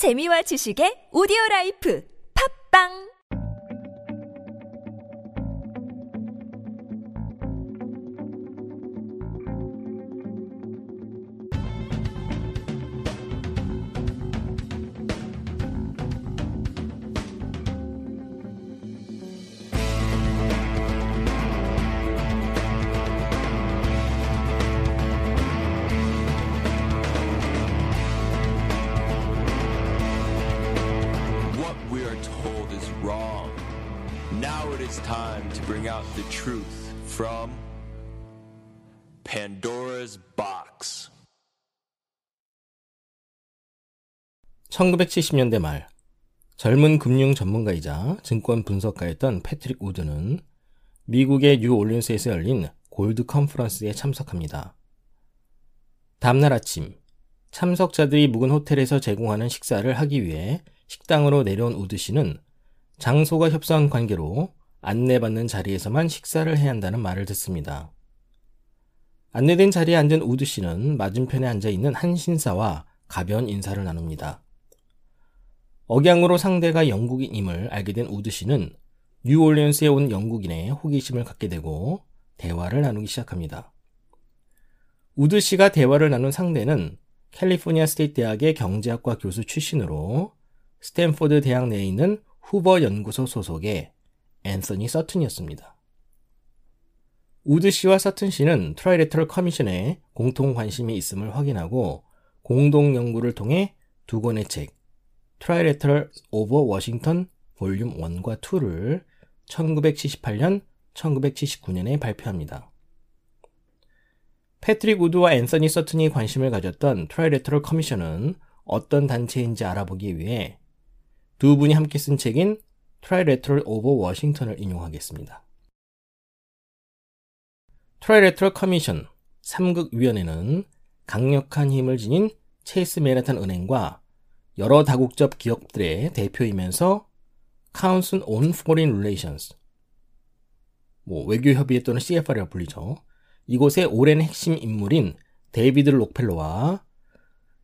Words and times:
재미와 0.00 0.40
지식의 0.48 1.12
오디오 1.12 1.36
라이프. 1.50 2.00
팝빵 2.32 3.09
1970년대 44.80 45.58
말 45.58 45.86
젊은 46.56 46.98
금융 46.98 47.34
전문가이자 47.34 48.16
증권 48.22 48.62
분석가였던 48.62 49.42
패트릭 49.42 49.76
우드는 49.82 50.40
미국의 51.04 51.58
뉴올리언스에서 51.58 52.30
열린 52.30 52.66
Gold 52.88 53.26
Conference에 53.26 53.92
참석합니다. 53.92 54.74
다음날 56.18 56.54
아침 56.54 56.94
참석자들이 57.50 58.28
묵은 58.28 58.50
호텔에서 58.50 59.00
제공하는 59.00 59.50
식사를 59.50 59.92
하기 59.92 60.24
위해 60.24 60.62
식당으로 60.88 61.42
내려온 61.42 61.74
우드 61.74 61.98
씨는 61.98 62.38
장소가 62.98 63.50
협소한 63.50 63.90
관계로 63.90 64.54
안내받는 64.80 65.46
자리에서만 65.46 66.08
식사를 66.08 66.56
해야 66.56 66.70
한다는 66.70 67.00
말을 67.00 67.26
듣습니다. 67.26 67.92
안내된 69.32 69.72
자리에 69.72 69.96
앉은 69.96 70.22
우드 70.22 70.46
씨는 70.46 70.96
맞은편에 70.96 71.46
앉아 71.46 71.68
있는 71.68 71.94
한 71.94 72.16
신사와 72.16 72.86
가벼운 73.08 73.46
인사를 73.50 73.82
나눕니다. 73.84 74.42
억양으로 75.92 76.38
상대가 76.38 76.86
영국인임을 76.88 77.66
알게 77.72 77.92
된 77.92 78.06
우드 78.06 78.30
씨는 78.30 78.72
뉴올리언스에 79.24 79.88
온 79.88 80.12
영국인에 80.12 80.70
호기심을 80.70 81.24
갖게 81.24 81.48
되고 81.48 82.04
대화를 82.36 82.82
나누기 82.82 83.08
시작합니다. 83.08 83.72
우드 85.16 85.40
씨가 85.40 85.72
대화를 85.72 86.08
나눈 86.08 86.30
상대는 86.30 86.96
캘리포니아 87.32 87.86
State 87.86 88.14
대학의 88.14 88.54
경제학과 88.54 89.18
교수 89.18 89.44
출신으로 89.44 90.32
스탠포드 90.80 91.40
대학 91.40 91.66
내에 91.66 91.84
있는 91.84 92.22
후버 92.40 92.82
연구소 92.82 93.26
소속의 93.26 93.90
앤서니 94.44 94.86
서튼이었습니다. 94.86 95.76
우드 97.42 97.72
씨와 97.72 97.98
서튼 97.98 98.30
씨는 98.30 98.76
Trilateral 98.76 99.26
Commission에 99.26 100.00
공통 100.12 100.54
관심이 100.54 100.96
있음을 100.96 101.34
확인하고 101.34 102.04
공동 102.42 102.94
연구를 102.94 103.32
통해 103.32 103.74
두 104.06 104.20
권의 104.20 104.44
책, 104.44 104.79
Trilaterals 105.40 106.10
Over 106.30 106.60
Washington 106.60 107.28
Volume 107.56 107.96
1과 107.96 108.40
2를 108.40 109.04
1978년, 109.46 110.62
1979년에 110.94 111.98
발표합니다. 111.98 112.70
패트릭 114.60 115.00
우드와 115.00 115.32
앤서니 115.34 115.68
서튼이 115.68 116.10
관심을 116.10 116.50
가졌던 116.50 117.08
Trilateral 117.08 117.62
Commission은 117.62 118.34
어떤 118.64 119.06
단체인지 119.06 119.64
알아보기 119.64 120.18
위해 120.18 120.58
두 121.38 121.56
분이 121.56 121.72
함께 121.72 121.98
쓴 121.98 122.18
책인 122.18 122.60
Trilaterals 123.00 123.62
Over 123.64 123.90
Washington을 123.90 124.60
인용하겠습니다. 124.60 125.42
Trilateral 128.00 128.52
Commission 128.52 129.06
3극 129.42 129.94
위원회는 129.94 130.64
강력한 131.06 131.72
힘을 131.72 131.96
지닌 131.96 132.30
체이스 132.64 133.00
맨해탄 133.00 133.38
은행과 133.38 133.99
여러 134.60 134.84
다국적 134.84 135.38
기업들의 135.38 136.12
대표이면서 136.12 137.06
Council 137.74 138.22
on 138.26 138.50
Foreign 138.50 138.98
Relations 138.98 139.56
뭐 141.02 141.24
외교협의회 141.24 141.82
또는 141.82 141.98
CFR이라고 141.98 142.50
불리죠. 142.50 142.96
이곳의 143.46 143.86
오랜 143.86 144.20
핵심 144.20 144.58
인물인 144.58 145.14
데이비드 145.52 145.88
록펠러와 145.88 146.84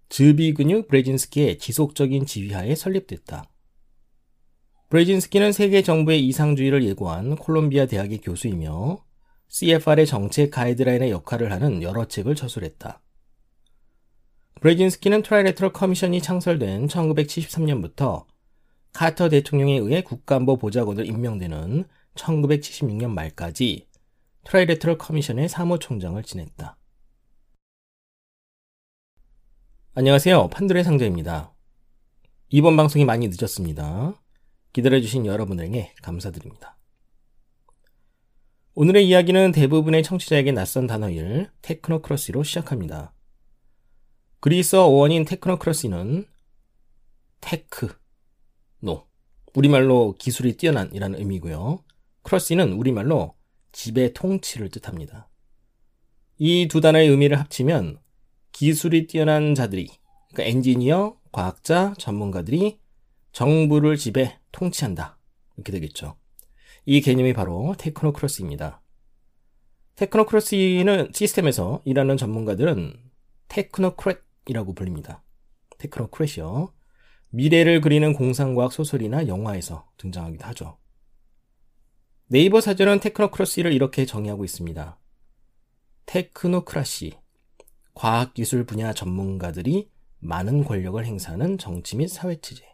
즈비그뉴 0.08 0.86
브레진스키의 0.86 1.58
지속적인 1.58 2.24
지휘하에 2.24 2.74
설립됐다. 2.74 3.44
브레진스키는 4.88 5.52
세계 5.52 5.82
정부의 5.82 6.26
이상주의를 6.26 6.82
예고한 6.82 7.36
콜롬비아 7.36 7.84
대학의 7.84 8.22
교수이며 8.22 9.04
CFR의 9.48 10.06
정책 10.06 10.50
가이드라인의 10.50 11.10
역할을 11.10 11.52
하는 11.52 11.82
여러 11.82 12.06
책을 12.06 12.36
저술했다. 12.36 13.02
브레진스키는 14.60 15.22
Trilateral 15.22 15.72
Commission이 15.72 16.22
창설된 16.22 16.86
1973년부터 16.86 18.24
카터 18.92 19.28
대통령에 19.28 19.76
의해 19.76 20.02
국가안보 20.02 20.56
보좌관으로 20.56 21.04
임명되는 21.04 21.84
1976년 22.14 23.10
말까지 23.10 23.86
Trilateral 24.44 24.96
Commission의 24.96 25.50
사무총장을 25.50 26.22
지냈다. 26.22 26.78
안녕하세요. 29.94 30.48
판도라의 30.48 30.84
상자입니다. 30.84 31.52
이번 32.48 32.76
방송이 32.76 33.04
많이 33.04 33.28
늦었습니다. 33.28 34.14
기다려주신 34.72 35.26
여러분에게 35.26 35.92
감사드립니다. 36.02 36.78
오늘의 38.74 39.06
이야기는 39.08 39.52
대부분의 39.52 40.02
청취자에게 40.02 40.52
낯선 40.52 40.86
단어일 40.86 41.50
테크노크러시로 41.62 42.42
시작합니다. 42.42 43.15
그리스어 44.46 44.84
어원인 44.84 45.24
테크노크러시는 45.24 46.24
테크, 47.40 47.92
노, 48.78 49.08
우리말로 49.54 50.14
기술이 50.20 50.56
뛰어난이라는 50.56 51.18
의미고요. 51.18 51.82
크러시는 52.22 52.74
우리말로 52.74 53.34
지배 53.72 54.12
통치를 54.12 54.68
뜻합니다. 54.68 55.28
이 56.38 56.68
두 56.68 56.80
단어의 56.80 57.08
의미를 57.08 57.40
합치면 57.40 57.98
기술이 58.52 59.08
뛰어난 59.08 59.56
자들이, 59.56 59.88
그러니까 60.32 60.44
엔지니어, 60.44 61.16
과학자, 61.32 61.94
전문가들이 61.98 62.78
정부를 63.32 63.96
지배 63.96 64.38
통치한다. 64.52 65.18
이렇게 65.56 65.72
되겠죠. 65.72 66.18
이 66.84 67.00
개념이 67.00 67.32
바로 67.32 67.74
테크노크러시입니다. 67.78 68.80
테크노크러시는 69.96 71.10
시스템에서 71.12 71.82
일하는 71.84 72.16
전문가들은 72.16 73.10
테크노크렛 73.48 74.25
이라고 74.46 74.74
불립니다. 74.74 75.22
테크노크렛이요. 75.78 76.72
미래를 77.30 77.80
그리는 77.80 78.12
공상과학 78.12 78.72
소설이나 78.72 79.26
영화에서 79.26 79.90
등장하기도 79.98 80.44
하죠. 80.46 80.78
네이버 82.28 82.60
사전은 82.60 83.00
테크노크러시를 83.00 83.72
이렇게 83.72 84.06
정의하고 84.06 84.44
있습니다. 84.44 84.98
테크노크라시, 86.06 87.18
과학기술 87.94 88.64
분야 88.64 88.92
전문가들이 88.92 89.90
많은 90.18 90.64
권력을 90.64 91.04
행사하는 91.04 91.58
정치 91.58 91.96
및 91.96 92.08
사회체제. 92.08 92.64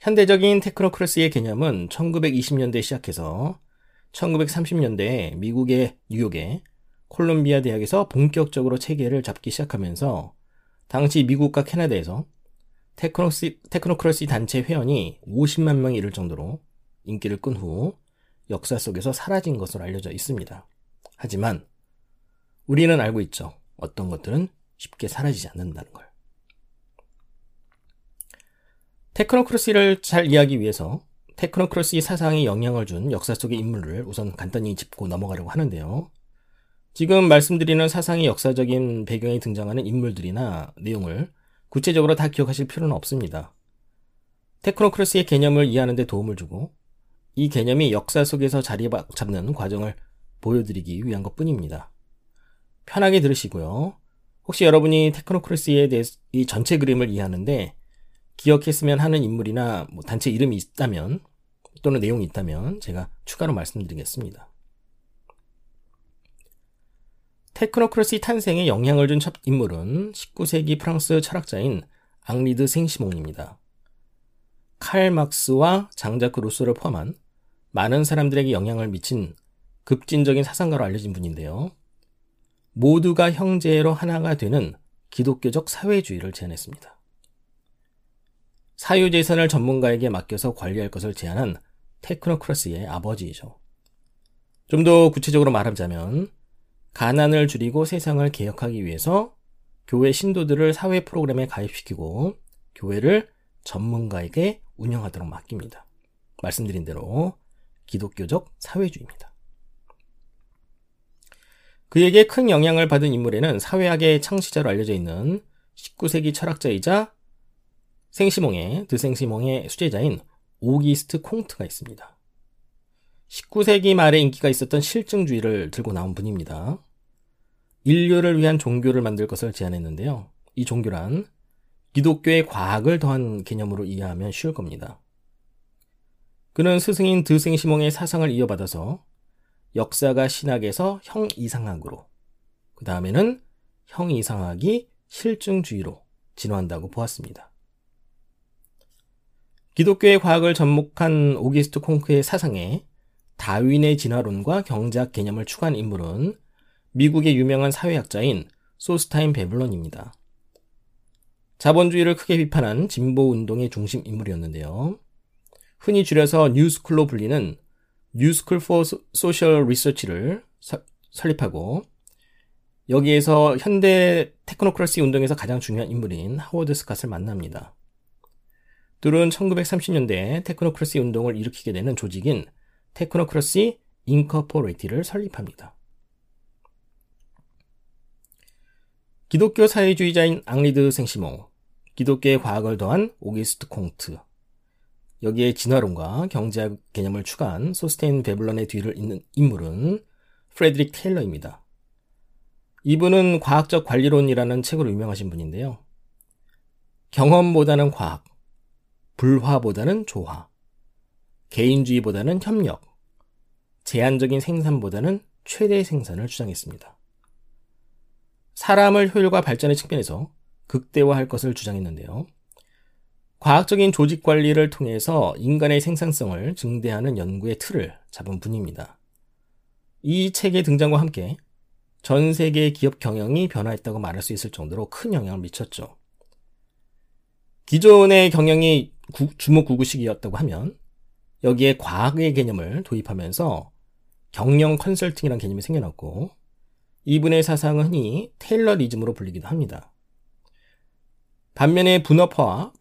현대적인 0.00 0.60
테크노크러시의 0.60 1.30
개념은 1.30 1.88
1920년대에 1.88 2.82
시작해서 2.82 3.60
1930년대에 4.12 5.36
미국의 5.36 5.98
뉴욕의 6.08 6.62
콜롬비아 7.10 7.60
대학에서 7.60 8.08
본격적으로 8.08 8.78
체계를 8.78 9.22
잡기 9.24 9.50
시작하면서 9.50 10.32
당시 10.86 11.24
미국과 11.24 11.64
캐나다에서 11.64 12.24
테크노시, 12.94 13.60
테크노크러시 13.68 14.26
단체 14.26 14.62
회원이 14.62 15.18
50만 15.26 15.76
명이 15.76 15.98
이를 15.98 16.12
정도로 16.12 16.60
인기를 17.04 17.38
끈 17.40 17.56
후 17.56 17.96
역사 18.48 18.78
속에서 18.78 19.12
사라진 19.12 19.58
것으로 19.58 19.84
알려져 19.84 20.12
있습니다. 20.12 20.66
하지만 21.16 21.66
우리는 22.66 23.00
알고 23.00 23.20
있죠. 23.22 23.54
어떤 23.76 24.08
것들은 24.08 24.48
쉽게 24.78 25.08
사라지지 25.08 25.48
않는다는 25.48 25.92
걸. 25.92 26.08
테크노크러시를 29.14 30.00
잘 30.02 30.26
이해하기 30.26 30.60
위해서 30.60 31.00
테크노크러시 31.34 32.00
사상에 32.00 32.44
영향을 32.44 32.86
준 32.86 33.10
역사 33.10 33.34
속의 33.34 33.58
인물을 33.58 34.04
우선 34.06 34.36
간단히 34.36 34.76
짚고 34.76 35.08
넘어가려고 35.08 35.50
하는데요. 35.50 36.10
지금 36.92 37.28
말씀드리는 37.28 37.88
사상의 37.88 38.26
역사적인 38.26 39.04
배경에 39.04 39.38
등장하는 39.38 39.86
인물들이나 39.86 40.72
내용을 40.80 41.32
구체적으로 41.68 42.16
다 42.16 42.28
기억하실 42.28 42.66
필요는 42.66 42.94
없습니다. 42.96 43.54
테크노크러시의 44.62 45.24
개념을 45.24 45.66
이해하는 45.66 45.94
데 45.96 46.04
도움을 46.04 46.36
주고 46.36 46.74
이 47.36 47.48
개념이 47.48 47.92
역사 47.92 48.24
속에서 48.24 48.60
자리 48.60 48.88
잡는 49.14 49.54
과정을 49.54 49.94
보여드리기 50.40 51.06
위한 51.06 51.22
것 51.22 51.36
뿐입니다. 51.36 51.90
편하게 52.86 53.20
들으시고요. 53.20 53.96
혹시 54.46 54.64
여러분이 54.64 55.12
테크노크래시에 55.14 55.88
대해서 55.88 56.18
이 56.32 56.44
전체 56.44 56.76
그림을 56.76 57.08
이해하는데 57.08 57.74
기억했으면 58.36 58.98
하는 58.98 59.22
인물이나 59.22 59.86
뭐 59.92 60.02
단체 60.02 60.30
이름이 60.30 60.56
있다면 60.56 61.20
또는 61.82 62.00
내용이 62.00 62.24
있다면 62.24 62.80
제가 62.80 63.08
추가로 63.24 63.54
말씀드리겠습니다. 63.54 64.49
테크노크래시 67.54 68.20
탄생에 68.20 68.66
영향을 68.66 69.08
준 69.08 69.20
첫 69.20 69.34
인물은 69.44 70.12
19세기 70.12 70.78
프랑스 70.80 71.20
철학자인 71.20 71.82
앙리드 72.22 72.66
생시몽입니다. 72.66 73.58
칼 74.78 75.10
막스와 75.10 75.90
장자크 75.94 76.40
루소를 76.40 76.74
포함한 76.74 77.14
많은 77.72 78.04
사람들에게 78.04 78.52
영향을 78.52 78.88
미친 78.88 79.34
급진적인 79.84 80.42
사상가로 80.42 80.84
알려진 80.84 81.12
분인데요. 81.12 81.70
모두가 82.72 83.32
형제로 83.32 83.92
하나가 83.92 84.36
되는 84.36 84.74
기독교적 85.10 85.68
사회주의를 85.68 86.32
제안했습니다. 86.32 86.98
사유 88.76 89.10
재산을 89.10 89.48
전문가에게 89.48 90.08
맡겨서 90.08 90.54
관리할 90.54 90.90
것을 90.90 91.14
제안한 91.14 91.56
테크노크러스의 92.00 92.86
아버지이죠. 92.86 93.58
좀 94.68 94.84
더 94.84 95.10
구체적으로 95.10 95.50
말하자면 95.50 96.30
가난을 96.94 97.48
줄이고 97.48 97.84
세상을 97.84 98.28
개혁하기 98.30 98.84
위해서 98.84 99.34
교회 99.86 100.12
신도들을 100.12 100.72
사회 100.72 101.04
프로그램에 101.04 101.46
가입시키고 101.46 102.36
교회를 102.74 103.28
전문가에게 103.64 104.60
운영하도록 104.76 105.28
맡깁니다. 105.28 105.86
말씀드린 106.42 106.84
대로 106.84 107.34
기독교적 107.86 108.52
사회주의입니다. 108.58 109.32
그에게 111.88 112.26
큰 112.26 112.48
영향을 112.50 112.86
받은 112.86 113.12
인물에는 113.12 113.58
사회학의 113.58 114.22
창시자로 114.22 114.70
알려져 114.70 114.92
있는 114.92 115.44
19세기 115.74 116.32
철학자이자 116.32 117.12
생시몽의 118.10 118.86
드생시몽의 118.86 119.68
수제자인 119.68 120.20
오기스트 120.60 121.20
콩트가 121.22 121.64
있습니다. 121.64 122.19
19세기 123.30 123.94
말에 123.94 124.18
인기가 124.18 124.48
있었던 124.48 124.80
실증주의를 124.80 125.70
들고 125.70 125.92
나온 125.92 126.14
분입니다. 126.14 126.84
인류를 127.84 128.38
위한 128.38 128.58
종교를 128.58 129.02
만들 129.02 129.28
것을 129.28 129.52
제안했는데요. 129.52 130.28
이 130.56 130.64
종교란 130.64 131.26
기독교의 131.92 132.46
과학을 132.46 132.98
더한 132.98 133.44
개념으로 133.44 133.84
이해하면 133.84 134.32
쉬울 134.32 134.52
겁니다. 134.52 135.00
그는 136.52 136.80
스승인 136.80 137.22
드생시몽의 137.22 137.92
사상을 137.92 138.28
이어받아서 138.28 139.04
역사가 139.76 140.26
신학에서 140.26 140.98
형이상학으로, 141.04 142.06
그 142.74 142.84
다음에는 142.84 143.40
형이상학이 143.86 144.90
실증주의로 145.08 146.02
진화한다고 146.34 146.90
보았습니다. 146.90 147.52
기독교의 149.76 150.18
과학을 150.18 150.54
접목한 150.54 151.36
오기스트 151.36 151.78
콩크의 151.78 152.24
사상에 152.24 152.84
다윈의 153.40 153.96
진화론과 153.96 154.62
경제학 154.62 155.12
개념을 155.12 155.46
추가한 155.46 155.74
인물은 155.74 156.38
미국의 156.92 157.38
유명한 157.38 157.70
사회학자인 157.70 158.46
소스타인 158.76 159.32
베블론입니다. 159.32 160.12
자본주의를 161.56 162.16
크게 162.16 162.36
비판한 162.36 162.86
진보 162.86 163.30
운동의 163.30 163.70
중심 163.70 164.02
인물이었는데요. 164.04 164.98
흔히 165.78 166.04
줄여서 166.04 166.50
New 166.50 166.65
School로 166.65 167.06
불리는 167.06 167.56
New 168.12 168.27
School 168.27 168.58
for 168.58 168.82
Social 168.84 169.66
Research를 169.66 170.44
설립하고 171.10 171.82
여기에서 172.90 173.56
현대 173.56 174.34
테크노크러시 174.44 175.00
운동에서 175.00 175.34
가장 175.34 175.60
중요한 175.60 175.90
인물인 175.90 176.38
하워드 176.38 176.74
스캇을 176.74 177.08
만납니다. 177.08 177.74
둘은 179.00 179.30
1930년대 179.30 180.44
테크노크러시 180.44 180.98
운동을 180.98 181.38
일으키게 181.38 181.72
되는 181.72 181.96
조직인 181.96 182.44
Technocracy 182.94 183.80
Incorporated를 184.06 185.04
설립합니다. 185.04 185.74
기독교 189.28 189.66
사회주의자인 189.66 190.42
앙리드 190.44 190.90
생시몽, 190.90 191.46
기독교에 191.94 192.42
과학을 192.42 192.76
더한 192.76 193.14
오기스트 193.20 193.68
콩트, 193.68 194.18
여기에 195.22 195.54
진화론과 195.54 196.28
경제학 196.28 196.78
개념을 196.92 197.24
추가한 197.24 197.74
소스테인 197.74 198.22
베블런의 198.22 198.66
뒤를 198.66 198.96
잇는 198.96 199.20
인물은 199.34 200.04
프레드릭 200.54 200.92
테일러입니다. 200.92 201.64
이분은 202.82 203.40
과학적 203.40 203.84
관리론이라는 203.84 204.62
책으로 204.62 204.90
유명하신 204.90 205.30
분인데요. 205.30 205.78
경험보다는 207.10 207.90
과학, 207.90 208.24
불화보다는 209.16 210.06
조화, 210.06 210.49
개인주의보다는 211.50 212.40
협력, 212.42 212.80
제한적인 213.84 214.40
생산보다는 214.40 215.20
최대 215.44 215.82
생산을 215.82 216.26
주장했습니다. 216.26 216.98
사람을 218.54 219.14
효율과 219.14 219.40
발전의 219.40 219.76
측면에서 219.76 220.32
극대화할 220.66 221.28
것을 221.28 221.54
주장했는데요. 221.54 222.26
과학적인 223.40 223.90
조직 223.92 224.22
관리를 224.22 224.70
통해서 224.70 225.34
인간의 225.38 225.80
생산성을 225.80 226.54
증대하는 226.54 227.16
연구의 227.16 227.58
틀을 227.58 227.98
잡은 228.10 228.38
분입니다. 228.38 228.98
이 230.02 230.30
책의 230.30 230.62
등장과 230.62 231.00
함께 231.00 231.36
전 232.02 232.32
세계의 232.32 232.74
기업 232.74 232.98
경영이 232.98 233.48
변화했다고 233.48 233.98
말할 233.98 234.22
수 234.22 234.32
있을 234.32 234.50
정도로 234.50 234.90
큰 234.90 235.14
영향을 235.14 235.40
미쳤죠. 235.40 235.96
기존의 237.66 238.30
경영이 238.30 238.92
주목구구식이었다고 239.38 240.36
하면 240.36 240.78
여기에 241.42 241.76
과학의 241.78 242.34
개념을 242.34 242.82
도입하면서 242.82 243.70
경영 244.32 244.76
컨설팅이라는 244.76 245.38
개념이 245.38 245.62
생겨났고 245.62 246.30
이분의 247.04 247.42
사상은 247.42 247.86
흔히 247.86 248.32
테일러리즘으로 248.38 249.14
불리기도 249.14 249.48
합니다. 249.48 249.92
반면에 251.54 252.02
분업화와 252.02 252.72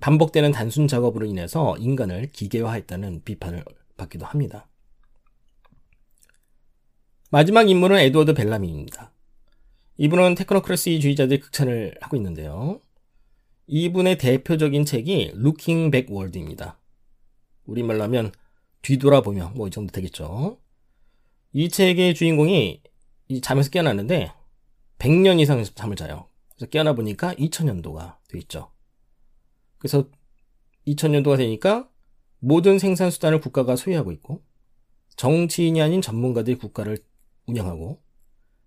반복되는 0.00 0.52
단순 0.52 0.88
작업으로 0.88 1.26
인해서 1.26 1.76
인간을 1.78 2.30
기계화했다는 2.32 3.22
비판을 3.24 3.64
받기도 3.96 4.26
합니다. 4.26 4.68
마지막 7.30 7.70
인물은 7.70 7.98
에드워드 7.98 8.34
벨라미입니다. 8.34 9.12
이분은 9.98 10.34
테크노크래시주의자들이 10.34 11.40
극찬을 11.40 11.94
하고 12.00 12.16
있는데요. 12.16 12.80
이분의 13.66 14.18
대표적인 14.18 14.84
책이 14.84 15.32
Looking 15.36 15.90
Backward입니다. 15.92 16.79
우리말로 17.70 18.02
하면 18.04 18.32
뒤돌아보며 18.82 19.52
뭐 19.54 19.68
이 19.68 19.70
정도 19.70 19.92
되겠죠. 19.92 20.58
이 21.52 21.68
책의 21.68 22.14
주인공이 22.14 22.82
잠에서 23.42 23.70
깨어났는데 23.70 24.32
100년 24.98 25.40
이상 25.40 25.62
잠을 25.62 25.96
자요. 25.96 26.28
그래서 26.54 26.70
깨어나 26.70 26.94
보니까 26.94 27.34
2000년도가 27.34 28.18
돼 28.28 28.38
있죠. 28.38 28.70
그래서 29.78 30.08
2000년도가 30.86 31.36
되니까 31.36 31.88
모든 32.38 32.78
생산 32.78 33.10
수단을 33.10 33.40
국가가 33.40 33.76
소유하고 33.76 34.12
있고 34.12 34.42
정치인이 35.16 35.80
아닌 35.82 36.00
전문가들이 36.00 36.56
국가를 36.56 36.98
운영하고 37.46 38.02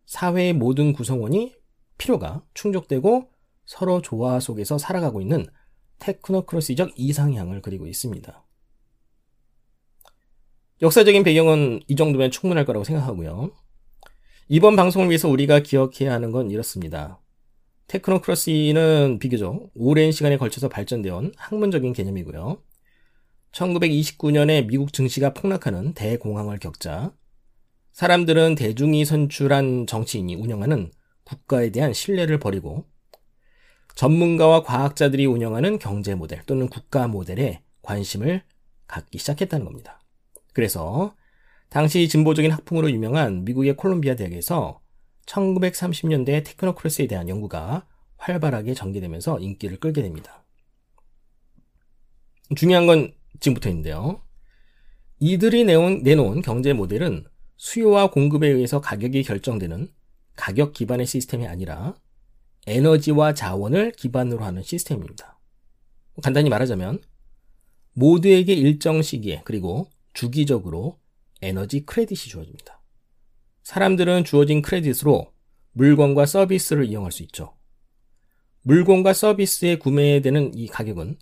사회의 0.05 0.53
모든 0.53 0.93
구성원이 0.93 1.55
필요가 1.97 2.45
충족되고 2.53 3.31
서로 3.65 4.01
조화 4.01 4.39
속에서 4.39 4.77
살아가고 4.77 5.21
있는 5.21 5.47
테크노크로시적 5.99 6.91
이상향을 6.95 7.61
그리고 7.61 7.87
있습니다. 7.87 8.45
역사적인 10.83 11.23
배경은 11.23 11.79
이 11.87 11.95
정도면 11.95 12.29
충분할 12.29 12.65
거라고 12.65 12.83
생각하고요. 12.83 13.51
이번 14.49 14.75
방송을 14.75 15.07
위해서 15.07 15.29
우리가 15.29 15.61
기억해야 15.61 16.11
하는 16.11 16.31
건 16.31 16.51
이렇습니다. 16.51 17.21
테크노크러시는 17.87 19.17
비교적 19.17 19.71
오랜 19.75 20.11
시간에 20.11 20.35
걸쳐서 20.35 20.67
발전되어 20.67 21.15
온 21.15 21.31
학문적인 21.37 21.93
개념이고요. 21.93 22.61
1929년에 23.53 24.67
미국 24.67 24.91
증시가 24.91 25.33
폭락하는 25.33 25.93
대공황을 25.93 26.59
겪자 26.59 27.13
사람들은 27.93 28.55
대중이 28.55 29.05
선출한 29.05 29.87
정치인이 29.87 30.35
운영하는 30.35 30.91
국가에 31.23 31.69
대한 31.69 31.93
신뢰를 31.93 32.39
버리고 32.39 32.83
전문가와 33.95 34.63
과학자들이 34.63 35.27
운영하는 35.27 35.79
경제 35.79 36.13
모델 36.13 36.43
또는 36.45 36.67
국가 36.67 37.07
모델에 37.07 37.61
관심을 37.83 38.43
갖기 38.87 39.17
시작했다는 39.17 39.65
겁니다. 39.65 40.02
그래서 40.53 41.15
당시 41.69 42.07
진보적인 42.07 42.51
학풍으로 42.51 42.91
유명한 42.91 43.43
미국의 43.45 43.75
콜롬비아 43.75 44.15
대학에서 44.15 44.79
1930년대 45.25 46.45
테크노크래스에 46.45 47.07
대한 47.07 47.29
연구가 47.29 47.87
활발하게 48.17 48.73
전개되면서 48.73 49.39
인기를 49.39 49.79
끌게 49.79 50.01
됩니다. 50.01 50.45
중요한 52.55 52.85
건 52.85 53.13
지금부터인데요. 53.39 54.21
이들이 55.19 55.63
내온, 55.63 56.03
내놓은 56.03 56.41
경제 56.41 56.73
모델은 56.73 57.25
수요와 57.57 58.11
공급에 58.11 58.47
의해서 58.47 58.81
가격이 58.81 59.23
결정되는 59.23 59.89
가격 60.35 60.73
기반의 60.73 61.05
시스템이 61.05 61.47
아니라 61.47 61.95
에너지와 62.67 63.33
자원을 63.33 63.91
기반으로 63.93 64.43
하는 64.43 64.63
시스템입니다. 64.63 65.39
간단히 66.21 66.49
말하자면 66.49 67.01
모두에게 67.93 68.53
일정 68.53 69.01
시기에 69.01 69.41
그리고 69.45 69.87
주기적으로 70.13 70.99
에너지 71.41 71.85
크레딧이 71.85 72.29
주어집니다. 72.29 72.81
사람들은 73.63 74.23
주어진 74.23 74.61
크레딧으로 74.61 75.31
물건과 75.73 76.25
서비스를 76.25 76.85
이용할 76.85 77.11
수 77.11 77.23
있죠. 77.23 77.55
물건과 78.61 79.13
서비스에 79.13 79.77
구매되는 79.77 80.53
이 80.53 80.67
가격은 80.67 81.17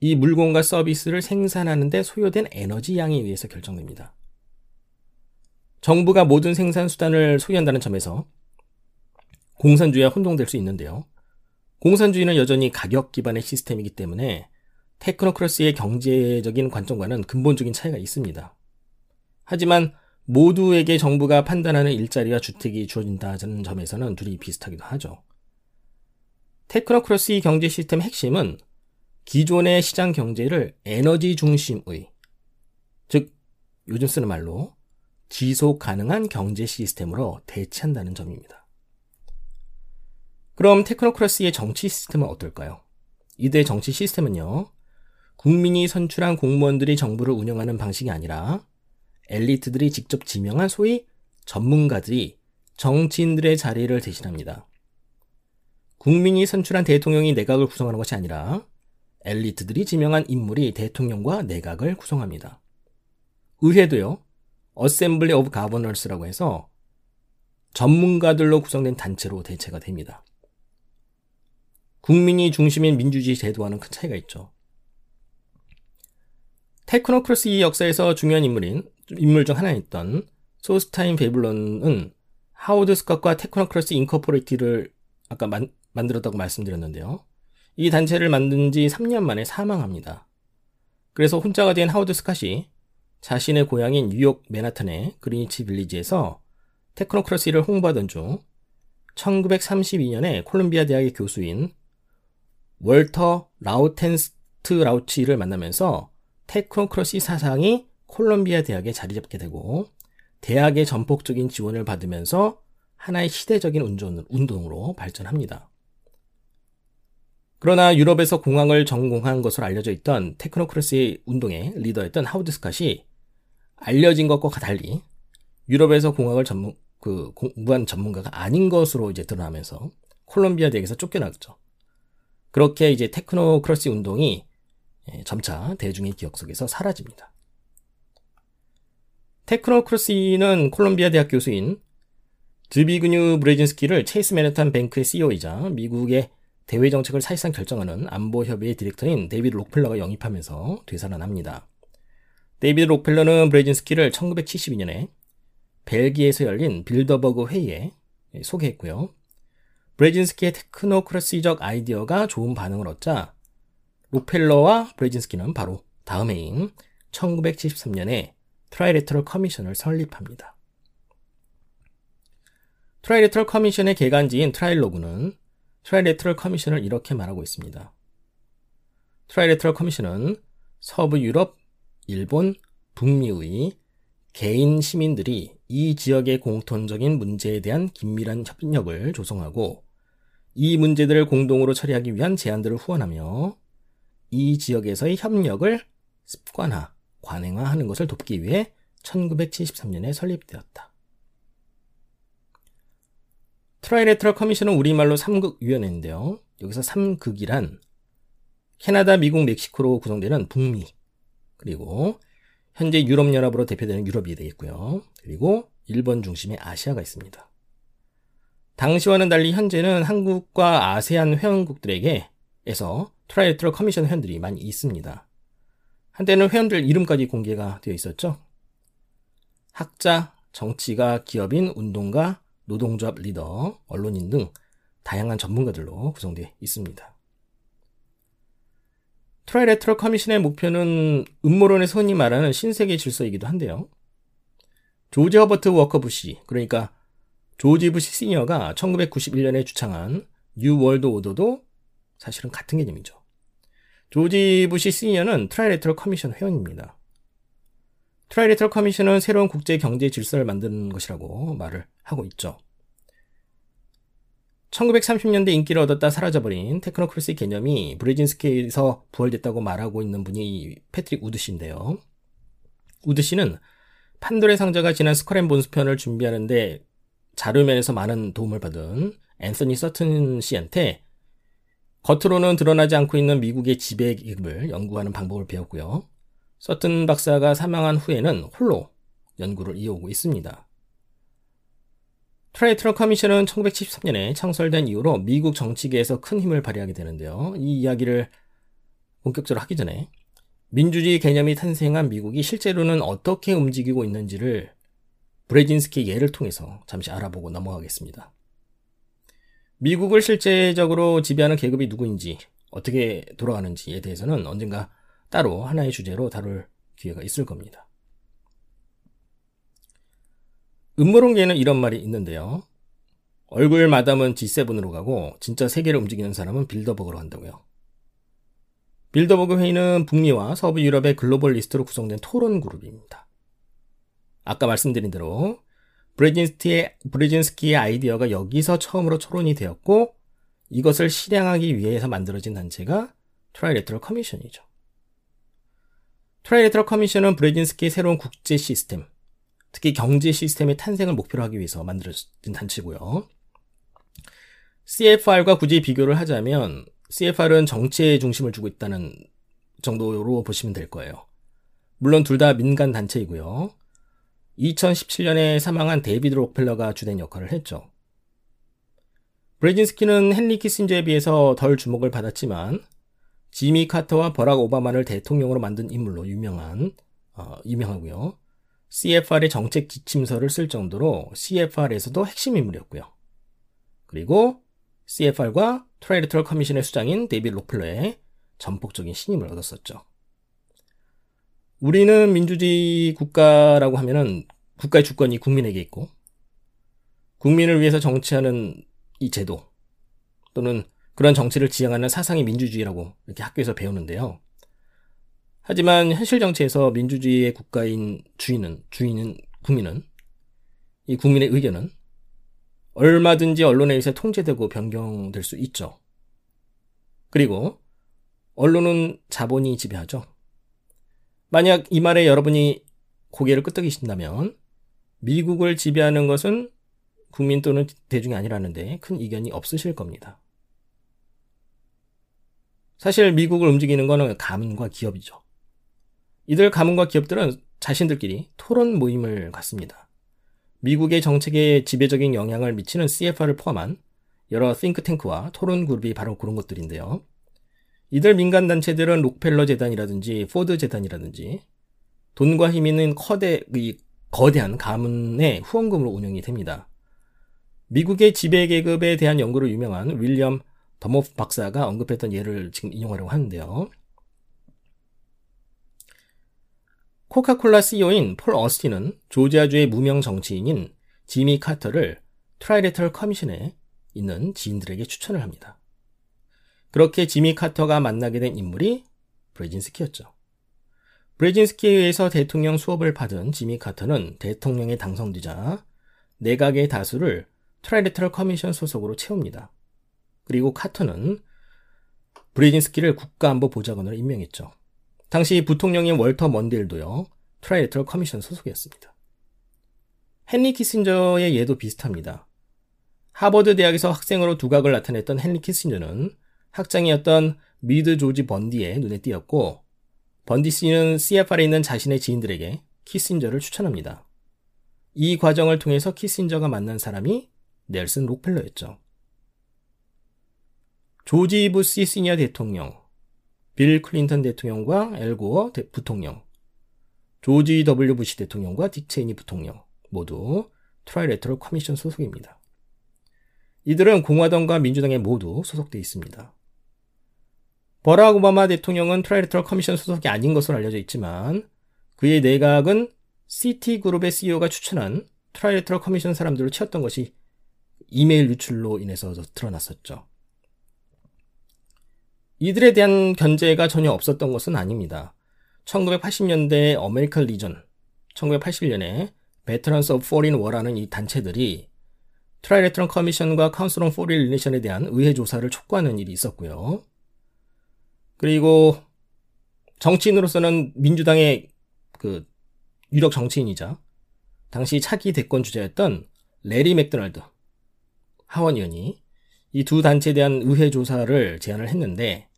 이 0.00 0.14
물건과 0.14 0.62
서비스를 0.62 1.22
생산하는데 1.22 2.02
소요된 2.02 2.48
에너지 2.50 2.98
양에 2.98 3.16
의해서 3.16 3.48
결정됩니다. 3.48 4.14
정부가 5.80 6.24
모든 6.24 6.52
생산 6.52 6.88
수단을 6.88 7.38
소유한다는 7.38 7.80
점에서 7.80 8.28
공산주의와 9.54 10.10
혼동될 10.10 10.48
수 10.48 10.56
있는데요. 10.58 11.06
공산주의는 11.78 12.36
여전히 12.36 12.70
가격 12.70 13.12
기반의 13.12 13.42
시스템이기 13.42 13.90
때문에 13.90 14.48
테크노크러스의 14.98 15.74
경제적인 15.74 16.70
관점과는 16.70 17.24
근본적인 17.24 17.72
차이가 17.72 17.98
있습니다. 17.98 18.54
하지만 19.44 19.94
모두에게 20.24 20.98
정부가 20.98 21.44
판단하는 21.44 21.92
일자리와 21.92 22.40
주택이 22.40 22.86
주어진다는 22.86 23.62
점에서는 23.62 24.16
둘이 24.16 24.38
비슷하기도 24.38 24.84
하죠. 24.84 25.22
테크노크러스의 26.68 27.40
경제 27.40 27.68
시스템 27.68 28.02
핵심은 28.02 28.58
기존의 29.24 29.82
시장 29.82 30.12
경제를 30.12 30.76
에너지 30.84 31.36
중심의, 31.36 32.10
즉, 33.08 33.34
요즘 33.88 34.08
쓰는 34.08 34.26
말로 34.26 34.74
지속 35.28 35.78
가능한 35.78 36.28
경제 36.28 36.66
시스템으로 36.66 37.40
대체한다는 37.46 38.14
점입니다. 38.14 38.66
그럼 40.54 40.84
테크노크러스의 40.84 41.52
정치 41.52 41.88
시스템은 41.88 42.26
어떨까요? 42.28 42.82
이들의 43.36 43.64
정치 43.64 43.92
시스템은요, 43.92 44.72
국민이 45.46 45.86
선출한 45.86 46.34
공무원들이 46.34 46.96
정부를 46.96 47.32
운영하는 47.32 47.78
방식이 47.78 48.10
아니라 48.10 48.66
엘리트들이 49.28 49.92
직접 49.92 50.26
지명한 50.26 50.68
소위 50.68 51.06
전문가들이 51.44 52.40
정치인들의 52.76 53.56
자리를 53.56 54.00
대신합니다. 54.00 54.66
국민이 55.98 56.46
선출한 56.46 56.82
대통령이 56.82 57.32
내각을 57.34 57.66
구성하는 57.68 57.96
것이 57.96 58.16
아니라 58.16 58.66
엘리트들이 59.24 59.84
지명한 59.84 60.24
인물이 60.26 60.74
대통령과 60.74 61.42
내각을 61.42 61.94
구성합니다. 61.94 62.60
의회도요, 63.62 64.18
Assembly 64.74 65.32
of 65.32 65.50
Governors라고 65.50 66.26
해서 66.26 66.68
전문가들로 67.72 68.62
구성된 68.62 68.96
단체로 68.96 69.44
대체가 69.44 69.78
됩니다. 69.78 70.24
국민이 72.00 72.50
중심인 72.50 72.96
민주주의 72.96 73.36
제도와는 73.36 73.78
큰 73.78 73.92
차이가 73.92 74.16
있죠. 74.16 74.55
테크노크러시 76.86 77.62
역사에서 77.62 78.14
중요한 78.14 78.44
인물인 78.44 78.88
인물 79.18 79.44
중 79.44 79.56
하나였던 79.56 80.26
소스타인 80.58 81.16
베블론은 81.16 82.12
하워드 82.52 82.94
스컷과 82.94 83.36
Technocracy 83.36 83.92
Incorporated를 83.94 84.92
아까 85.28 85.48
만, 85.48 85.68
만들었다고 85.92 86.36
말씀드렸는데요. 86.36 87.24
이 87.74 87.90
단체를 87.90 88.28
만든 88.28 88.70
지 88.70 88.86
3년 88.86 89.22
만에 89.22 89.44
사망합니다. 89.44 90.28
그래서 91.12 91.40
혼자가 91.40 91.74
된 91.74 91.88
하워드 91.88 92.14
스컷이 92.14 92.70
자신의 93.20 93.66
고향인 93.66 94.10
뉴욕 94.10 94.44
맨하탄의 94.48 95.16
그리니치 95.18 95.66
빌리지에서 95.66 96.40
테크노크러시를 96.94 97.62
홍보하던 97.62 98.06
중 98.06 98.38
1932년에 99.16 100.44
콜롬비아 100.44 100.86
대학의 100.86 101.14
교수인 101.14 101.72
월터 102.78 103.50
라우텐스트 103.58 104.74
라우치를 104.74 105.36
만나면서 105.36 106.10
테크노크러시 106.46 107.20
사상이 107.20 107.86
콜롬비아 108.06 108.62
대학에 108.62 108.92
자리 108.92 109.14
잡게 109.14 109.38
되고 109.38 109.88
대학의 110.40 110.86
전폭적인 110.86 111.48
지원을 111.48 111.84
받으면서 111.84 112.62
하나의 112.96 113.28
시대적인 113.28 113.82
운동으로 114.28 114.94
발전합니다. 114.94 115.68
그러나 117.58 117.96
유럽에서 117.96 118.40
공학을 118.40 118.84
전공한 118.84 119.42
것으로 119.42 119.66
알려져 119.66 119.90
있던 119.90 120.36
테크노크러시 120.38 121.22
운동의 121.26 121.72
리더였던 121.76 122.24
하우드 122.26 122.52
스캇이 122.52 123.02
알려진 123.76 124.28
것과 124.28 124.48
달리 124.60 125.02
유럽에서 125.68 126.12
공학을 126.12 126.44
전문 126.44 126.76
그 127.00 127.32
공부한 127.32 127.86
전문가가 127.86 128.30
아닌 128.32 128.68
것으로 128.68 129.10
이제 129.10 129.24
드러나면서 129.24 129.90
콜롬비아 130.24 130.70
대학에서 130.70 130.94
쫓겨나죠. 130.94 131.56
그렇게 132.50 132.90
이제 132.90 133.10
테크노크러시 133.10 133.88
운동이 133.88 134.44
예, 134.44 134.45
점차 135.24 135.74
대중의 135.78 136.12
기억 136.12 136.36
속에서 136.36 136.66
사라집니다. 136.66 137.32
테크노크러시는 139.46 140.70
콜롬비아 140.70 141.10
대학 141.10 141.28
교수인 141.28 141.80
즈비그뉴 142.70 143.38
브레진스키를 143.40 144.04
Chase 144.04 144.34
Manhattan 144.34 144.72
Bank의 144.72 145.04
CEO이자 145.04 145.70
미국의 145.70 146.30
대외 146.66 146.90
정책을 146.90 147.20
사실상 147.20 147.52
결정하는 147.52 148.06
안보협의회 148.08 148.74
디렉터인 148.74 149.28
데이비드 149.28 149.56
록펠러가 149.56 149.98
영입하면서 149.98 150.82
되살아납니다. 150.86 151.68
데이비드 152.58 152.88
록펠러는 152.88 153.50
브레진스키를 153.50 154.10
1972년에 154.10 155.08
벨기에에서 155.84 156.44
열린 156.44 156.84
빌더버그 156.84 157.46
회의에 157.46 157.92
소개했고요. 158.42 159.14
브레진스키의 159.96 160.52
테크노크라시적 160.52 161.62
아이디어가 161.62 162.26
좋은 162.26 162.54
반응을 162.54 162.88
얻자 162.88 163.35
록펠러와 164.10 164.94
브레진스키는 164.96 165.54
바로 165.54 165.84
다음 166.04 166.30
해인 166.30 166.70
1973년에 167.12 168.34
Trilateral 168.70 169.24
Commission을 169.24 169.74
설립합니다. 169.74 170.56
Trilateral 173.02 173.46
Commission의 173.46 173.94
계간지인 173.94 174.52
Trialogue는 174.52 175.32
Trilateral 175.84 176.36
Commission을 176.36 176.84
이렇게 176.84 177.14
말하고 177.14 177.42
있습니다. 177.42 177.92
Trilateral 179.28 179.74
Commission은 179.74 180.36
서부 180.80 181.20
유럽, 181.20 181.56
일본, 182.06 182.54
북미의 182.94 183.72
개인 184.32 184.80
시민들이 184.80 185.56
이 185.68 185.96
지역의 185.96 186.40
공통적인 186.40 187.18
문제에 187.18 187.60
대한 187.60 187.88
긴밀한 187.88 188.44
협력을 188.46 189.12
조성하고 189.12 189.84
이 190.54 190.76
문제들을 190.76 191.26
공동으로 191.26 191.74
처리하기 191.74 192.14
위한 192.14 192.36
제안들을 192.36 192.76
후원하며 192.76 193.56
이 194.36 194.58
지역에서의 194.58 195.16
협력을 195.16 195.80
습관화, 196.26 196.92
관행화하는 197.22 197.86
것을 197.86 198.06
돕기 198.06 198.42
위해 198.42 198.72
1973년에 199.02 200.12
설립되었다. 200.12 200.92
Trilateral 203.80 204.34
Commission은 204.34 204.74
우리말로 204.74 205.14
3극 205.14 205.62
위원회인데요. 205.62 206.40
여기서 206.60 206.82
3극이란 206.82 207.80
캐나다, 208.78 209.16
미국, 209.16 209.44
멕시코로 209.44 210.00
구성되는 210.00 210.48
북미, 210.48 210.84
그리고 211.56 212.20
현재 212.74 213.02
유럽연합으로 213.02 213.64
대표되는 213.64 214.06
유럽이 214.06 214.34
되겠고요. 214.34 215.02
그리고 215.22 215.70
일본 215.86 216.22
중심의 216.22 216.58
아시아가 216.60 217.00
있습니다. 217.00 217.48
당시와는 218.74 219.30
달리 219.30 219.52
현재는 219.52 220.02
한국과 220.02 220.94
아세안 220.94 221.38
회원국들에게 221.38 222.28
에서 222.66 223.12
Trilateral 223.28 223.72
Commission 223.72 224.06
회원들이 224.06 224.38
많이 224.38 224.60
있습니다. 224.60 225.26
한때는 226.10 226.50
회원들 226.50 226.84
이름까지 226.84 227.28
공개가 227.28 227.80
되어 227.82 227.94
있었죠. 227.94 228.38
학자, 229.72 230.34
정치가, 230.52 231.22
기업인, 231.24 231.72
운동가, 231.76 232.40
노동조합 232.64 233.16
리더, 233.18 233.78
언론인 233.86 234.30
등 234.30 234.50
다양한 235.02 235.38
전문가들로 235.38 236.12
구성되어 236.12 236.50
있습니다. 236.60 237.14
Trilateral 239.44 239.96
Commission의 239.96 240.40
목표는 240.40 241.24
음모론에서 241.44 242.00
흔히 242.00 242.14
말하는 242.14 242.52
신세계 242.52 242.96
질서이기도 242.96 243.46
한데요. 243.46 243.88
조지 245.10 245.36
허버트 245.36 245.68
워커 245.68 246.00
부시, 246.00 246.40
그러니까 246.46 246.92
조지 247.58 247.90
부시 247.90 248.10
시니어가 248.10 248.74
1991년에 248.74 249.64
주창한 249.64 250.26
뉴 250.56 250.82
월드 250.82 251.06
오더도 251.06 251.65
사실은 252.18 252.50
같은 252.50 252.78
개념이죠. 252.78 253.20
조지 254.10 254.66
부시 254.70 254.90
시니어는 254.90 255.48
Trilateral 255.48 255.96
Commission 255.96 256.34
회원입니다. 256.34 256.96
Trilateral 258.28 258.70
Commission은 258.70 259.20
새로운 259.20 259.48
국제 259.48 259.78
경제 259.78 260.10
질서를 260.10 260.44
만드는 260.44 260.90
것이라고 260.90 261.54
말을 261.54 261.86
하고 262.02 262.24
있죠. 262.26 262.58
1930년대 264.70 265.48
인기를 265.50 265.80
얻었다 265.82 266.10
사라져버린 266.10 266.80
테크노크라시의 266.80 267.34
개념이 267.36 267.96
브레진스키에서 267.98 269.06
부활됐다고 269.12 269.60
말하고 269.60 270.02
있는 270.02 270.22
분이 270.24 270.76
패트릭 270.92 271.24
우드 271.24 271.38
씨인데요. 271.38 271.98
우드 273.04 273.22
씨는 273.22 273.56
판도라의 274.20 274.56
상자가 274.56 274.92
지난 274.92 275.14
Skull 275.14 275.35
and 275.35 275.48
Bones 275.48 275.70
편을 275.70 275.96
준비하는데 275.96 276.84
자료면에서 277.36 277.92
많은 277.92 278.32
도움을 278.32 278.58
받은 278.60 279.12
앤서니 279.40 279.76
서튼 279.76 280.40
씨한테 280.40 281.05
겉으로는 282.06 282.54
드러나지 282.54 282.94
않고 282.94 283.18
있는 283.18 283.40
미국의 283.40 283.78
지배 283.78 284.14
계급을 284.14 284.70
연구하는 284.70 285.10
방법을 285.10 285.48
배웠고요. 285.48 286.08
서튼 286.60 287.04
박사가 287.04 287.54
사망한 287.54 287.96
후에는 287.96 288.44
홀로 288.56 288.90
연구를 289.40 289.76
이어오고 289.76 290.08
있습니다. 290.08 290.68
Trilateral 292.52 292.94
Commission은 292.94 293.46
1973년에 293.46 294.36
창설된 294.36 294.86
이후로 294.86 295.18
미국 295.18 295.56
정치계에서 295.56 296.20
큰 296.20 296.40
힘을 296.40 296.62
발휘하게 296.62 296.92
되는데요. 296.92 297.54
이 297.56 297.80
이야기를 297.80 298.30
본격적으로 299.24 299.60
하기 299.62 299.74
전에 299.74 300.08
민주주의 300.68 301.18
개념이 301.18 301.56
탄생한 301.56 302.08
미국이 302.08 302.40
실제로는 302.40 303.02
어떻게 303.02 303.52
움직이고 303.52 304.04
있는지를 304.04 304.70
브레진스키 305.48 306.06
예를 306.06 306.30
통해서 306.30 306.84
잠시 306.86 307.10
알아보고 307.10 307.50
넘어가겠습니다. 307.50 308.35
미국을 309.78 310.22
실제적으로 310.22 311.22
지배하는 311.22 311.56
계급이 311.56 311.88
누구인지, 311.88 312.38
어떻게 312.70 313.24
돌아가는지에 313.36 314.00
대해서는 314.00 314.46
언젠가 314.46 314.90
따로 315.28 315.64
하나의 315.64 315.92
주제로 315.92 316.30
다룰 316.30 316.66
기회가 316.96 317.22
있을 317.22 317.44
겁니다. 317.44 317.88
음모론계에는 320.98 321.56
이런 321.56 321.76
말이 321.76 321.98
있는데요. 321.98 322.62
얼굴 323.48 323.86
마담은 323.88 324.34
G7으로 324.34 324.90
가고 324.90 325.36
진짜 325.40 325.68
세계를 325.68 326.00
움직이는 326.00 326.32
사람은 326.32 326.66
빌더버그로 326.66 327.18
간다고요. 327.18 327.62
빌더버그 329.12 329.58
회의는 329.58 330.06
북미와 330.06 330.54
서부 330.54 330.80
유럽의 330.80 331.16
globalist로 331.16 331.84
구성된 331.84 332.18
토론 332.22 332.60
그룹입니다. 332.60 333.28
아까 334.44 334.66
말씀드린 334.66 335.10
대로 335.10 335.60
브레진스키의, 336.16 336.96
브레진스키의 337.12 337.76
아이디어가 337.76 338.30
여기서 338.30 338.78
처음으로 338.78 339.18
토론이 339.18 339.54
되었고 339.54 340.14
이것을 340.70 341.10
실행하기 341.10 341.76
위해서 341.76 342.08
만들어진 342.08 342.54
단체가 342.54 343.14
Trilateral 343.52 344.00
Commission이죠. 344.00 344.62
Trilateral 346.42 346.86
Commission은 346.86 347.36
브레진스키의 347.36 347.90
새로운 347.90 348.18
국제 348.18 348.56
시스템, 348.56 349.04
특히 349.72 349.92
경제 349.92 350.32
시스템의 350.32 350.76
탄생을 350.76 351.14
목표로 351.14 351.42
하기 351.44 351.58
위해서 351.58 351.84
만들어진 351.84 352.52
단체고요. 352.54 353.28
CFR과 354.86 355.58
굳이 355.58 355.80
비교를 355.80 356.18
하자면 356.18 356.86
CFR은 357.10 357.66
정치에 357.66 358.18
중심을 358.18 358.52
주고 358.52 358.68
있다는 358.68 359.14
정도로 359.82 360.42
보시면 360.44 360.72
될 360.72 360.88
거예요. 360.88 361.26
물론 361.98 362.24
둘 362.24 362.38
다 362.38 362.54
민간 362.54 362.92
단체이고요. 362.92 363.70
2017년에 364.58 365.58
사망한 365.58 366.02
데이비드 366.02 366.34
록펠러가 366.34 366.92
주된 366.92 367.18
역할을 367.18 367.52
했죠. 367.52 367.90
브레진스키는 369.60 370.32
헨리 370.34 370.58
키신저에 370.58 371.04
비해서 371.04 371.54
덜 371.58 371.76
주목을 371.76 372.10
받았지만 372.10 372.82
지미 373.50 373.88
카터와 373.88 374.32
버락 374.32 374.60
오바마를 374.60 375.04
대통령으로 375.04 375.60
만든 375.60 375.90
인물로 375.90 376.26
유명한 376.28 376.92
어, 377.32 377.56
유명하고요. 377.64 378.38
CFR의 378.88 379.50
정책 379.50 379.88
지침서를 379.88 380.50
쓸 380.50 380.68
정도로 380.68 381.30
CFR에서도 381.34 382.26
핵심 382.26 382.56
인물이었고요. 382.56 383.02
그리고 384.06 384.62
CFR과 385.06 385.86
Trilateral 386.00 386.44
Commission의 386.44 386.82
수장인 386.82 387.28
데이비드 387.28 387.54
록펠러의 387.54 388.20
전폭적인 388.58 389.12
신임을 389.12 389.50
얻었었죠. 389.52 390.02
우리는 391.80 392.32
민주주의 392.32 393.12
국가라고 393.14 393.98
하면은 393.98 394.46
국가의 394.78 395.04
주권이 395.04 395.38
국민에게 395.38 395.80
있고 395.82 396.08
국민을 397.38 397.80
위해서 397.80 398.00
정치하는 398.00 398.82
이 399.20 399.30
제도 399.30 399.70
또는 400.54 400.84
그런 401.14 401.34
정치를 401.34 401.68
지향하는 401.68 402.08
사상이 402.08 402.44
민주주의라고 402.44 403.14
이렇게 403.26 403.42
학교에서 403.42 403.74
배우는데요. 403.74 404.40
하지만 405.62 406.12
현실 406.12 406.40
정치에서 406.40 406.92
민주주의의 406.92 407.52
국가인 407.52 408.22
주인은 408.38 408.84
주인은 408.90 409.36
국민은 409.62 410.02
이 411.06 411.16
국민의 411.16 411.48
의견은 411.48 411.90
얼마든지 412.94 413.64
언론에 413.64 413.94
의해 413.94 414.14
통제되고 414.14 414.68
변경될 414.68 415.42
수 415.42 415.56
있죠. 415.58 416.00
그리고 417.30 417.80
언론은 418.54 419.20
자본이 419.28 419.76
지배하죠. 419.76 420.24
만약 421.56 421.86
이 421.88 422.00
말에 422.00 422.26
여러분이 422.26 422.84
고개를 423.30 423.62
끄덕이신다면 423.62 424.58
미국을 425.20 425.74
지배하는 425.74 426.26
것은 426.26 426.70
국민 427.30 427.62
또는 427.62 427.86
대중이 428.10 428.34
아니라는데 428.34 428.98
큰 429.00 429.18
이견이 429.18 429.52
없으실 429.52 429.94
겁니다. 429.94 430.38
사실 432.98 433.32
미국을 433.32 433.68
움직이는 433.68 434.06
것은 434.06 434.36
가문과 434.36 434.88
기업이죠. 434.88 435.44
이들 436.44 436.70
가문과 436.70 437.08
기업들은 437.08 437.58
자신들끼리 437.80 438.50
토론 438.58 438.98
모임을 438.98 439.50
갖습니다. 439.50 440.10
미국의 440.80 441.22
정책에 441.22 441.84
지배적인 441.84 442.34
영향을 442.34 442.74
미치는 442.74 443.08
CFR을 443.08 443.56
포함한 443.56 443.96
여러 444.52 444.74
싱크탱크와 444.74 445.52
토론 445.54 445.86
그룹이 445.86 446.12
바로 446.12 446.36
그런 446.36 446.54
것들인데요. 446.54 447.24
이들 448.10 448.34
민간 448.34 448.66
단체들은 448.66 449.22
록펠러 449.22 449.66
재단이라든지 449.66 450.46
포드 450.50 450.78
재단이라든지 450.78 451.60
돈과 452.34 452.70
힘 452.70 452.86
있는 452.86 453.14
커대 453.14 453.62
이 453.74 453.96
거대한 454.30 454.76
가문의 454.76 455.60
후원금으로 455.60 456.10
운영이 456.10 456.42
됩니다. 456.42 456.88
미국의 457.88 458.34
지배 458.34 458.66
계급에 458.66 459.16
대한 459.16 459.40
연구로 459.40 459.70
유명한 459.70 460.20
윌리엄 460.20 460.60
돔호프 461.00 461.34
박사가 461.34 461.86
언급했던 461.86 462.32
예를 462.32 462.70
지금 462.72 462.92
인용하려고 462.92 463.30
하는데요. 463.30 463.90
코카콜라 467.28 467.80
CEO인 467.80 468.36
폴 468.36 468.54
오스틴은 468.54 469.18
조지아주의 469.28 469.86
무명 469.88 470.20
정치인인 470.20 470.94
지미 471.26 471.58
카터를 471.58 472.20
Trilateral 472.58 473.12
Commission에 473.12 473.74
있는 474.14 474.54
지인들에게 474.54 475.04
추천을 475.04 475.42
합니다. 475.42 475.78
그렇게 476.90 477.26
지미 477.26 477.54
카터가 477.54 478.00
만나게 478.00 478.40
된 478.40 478.56
인물이 478.56 479.04
브레진스키였죠. 479.54 480.32
브레진스키에 481.38 481.90
의해서 481.90 482.28
대통령 482.30 482.78
수업을 482.78 483.12
받은 483.12 483.52
지미 483.52 483.78
카터는 483.78 484.38
대통령에 484.38 484.96
당선되자 484.96 485.84
내각의 486.38 486.88
다수를 486.88 487.46
Trilateral 487.82 488.32
Commission 488.32 488.72
소속으로 488.72 489.16
채웁니다. 489.16 489.70
그리고 490.44 490.72
카터는 490.72 491.40
브레진스키를 492.54 493.16
국가안보 493.16 493.68
보좌관으로 493.68 494.16
임명했죠. 494.16 494.72
당시 495.28 495.64
부통령인 495.64 496.16
월터 496.18 496.48
먼데일도요, 496.48 497.26
Trilateral 497.60 498.06
Commission 498.06 498.40
소속이었습니다. 498.40 499.14
헨리 500.52 500.72
키신저의 500.72 501.56
예도 501.56 501.76
비슷합니다. 501.76 502.46
하버드 503.32 503.76
대학에서 503.76 504.10
학생으로 504.12 504.56
두각을 504.56 504.92
나타냈던 504.92 505.40
헨리 505.40 505.60
키신저는 505.60 506.30
학장이었던 506.76 507.58
맥조지 507.80 508.46
번디의 508.46 508.98
눈에 509.00 509.18
띄었고 509.18 509.82
번디 510.44 510.70
씨는 510.70 511.18
CFR에 511.18 511.64
있는 511.64 511.82
자신의 511.82 512.20
지인들에게 512.20 512.82
키신저를 513.04 513.60
추천합니다. 513.60 514.26
이 515.14 515.36
과정을 515.38 515.78
통해서 515.78 516.12
키신저가 516.12 516.68
만난 516.68 516.98
사람이 516.98 517.50
넬슨 517.86 518.26
록펠러였죠. 518.26 518.98
조지 521.24 521.72
부시 521.72 522.04
시니어 522.04 522.36
대통령, 522.36 523.00
빌 523.74 524.02
클린턴 524.02 524.42
대통령과 524.42 525.12
앨 525.14 525.39
고어 525.39 525.72
부통령, 525.90 526.44
조지 527.40 527.84
W 527.84 528.16
부시 528.16 528.36
대통령과 528.36 528.88
딕 528.88 529.08
체이니 529.08 529.34
부통령 529.34 529.82
모두 530.10 530.70
Trilateral 531.06 531.58
Commission 531.58 531.96
소속입니다. 531.96 532.60
이들은 533.84 534.22
공화당과 534.22 534.80
민주당에 534.80 535.18
모두 535.18 535.62
소속되어 535.64 536.00
있습니다. 536.00 536.55
버락 538.06 538.36
오바마 538.36 538.68
대통령은 538.68 539.22
Trilateral 539.22 539.64
Commission 539.64 539.96
소속이 539.96 540.28
아닌 540.28 540.54
것으로 540.54 540.78
알려져 540.78 540.96
있지만 540.96 541.68
그의 542.14 542.40
내각은 542.40 543.10
시티그룹의 543.48 544.30
CEO가 544.30 544.68
추천한 544.68 545.26
Trilateral 545.54 546.00
Commission 546.00 546.32
사람들을 546.32 546.70
채웠던 546.70 547.02
것이 547.02 547.34
이메일 548.06 548.48
유출로 548.50 549.00
인해서 549.00 549.34
드러났었죠. 549.54 550.24
이들에 552.60 552.92
대한 552.92 553.32
견제가 553.32 553.88
전혀 553.88 554.12
없었던 554.12 554.52
것은 554.52 554.76
아닙니다. 554.76 555.34
1980년대 555.84 556.94
American 556.96 557.46
Legion, 557.46 557.82
1981년에 558.36 559.32
Veterans 559.64 560.12
of 560.12 560.28
Foreign 560.28 560.54
War라는 560.54 560.96
이 560.96 561.10
단체들이 561.10 561.88
Trilateral 562.62 563.08
Commission과 563.08 563.72
Council 563.72 564.04
on 564.04 564.12
Foreign 564.12 564.38
Relation에 564.42 564.80
대한 564.80 565.08
의회 565.10 565.34
조사를 565.34 565.68
촉구하는 565.68 566.20
일이 566.20 566.30
있었고요. 566.30 567.02
그리고 568.36 568.96
정치인으로서는 569.98 570.92
민주당의 570.94 571.68
그 572.12 572.46
유력 573.12 573.32
정치인이자 573.32 573.98
당시 574.70 575.00
차기 575.00 575.32
대권 575.32 575.62
주자였던 575.62 576.26
래리 576.64 576.94
맥도날드 576.94 577.40
하원 578.46 578.76
의원이 578.76 579.26
이 579.72 579.84
두 579.84 580.00
단체에 580.00 580.32
대한 580.32 580.62
의회 580.62 580.88
조사를 580.88 581.58
제안을 581.58 581.88
했는데 581.90 582.48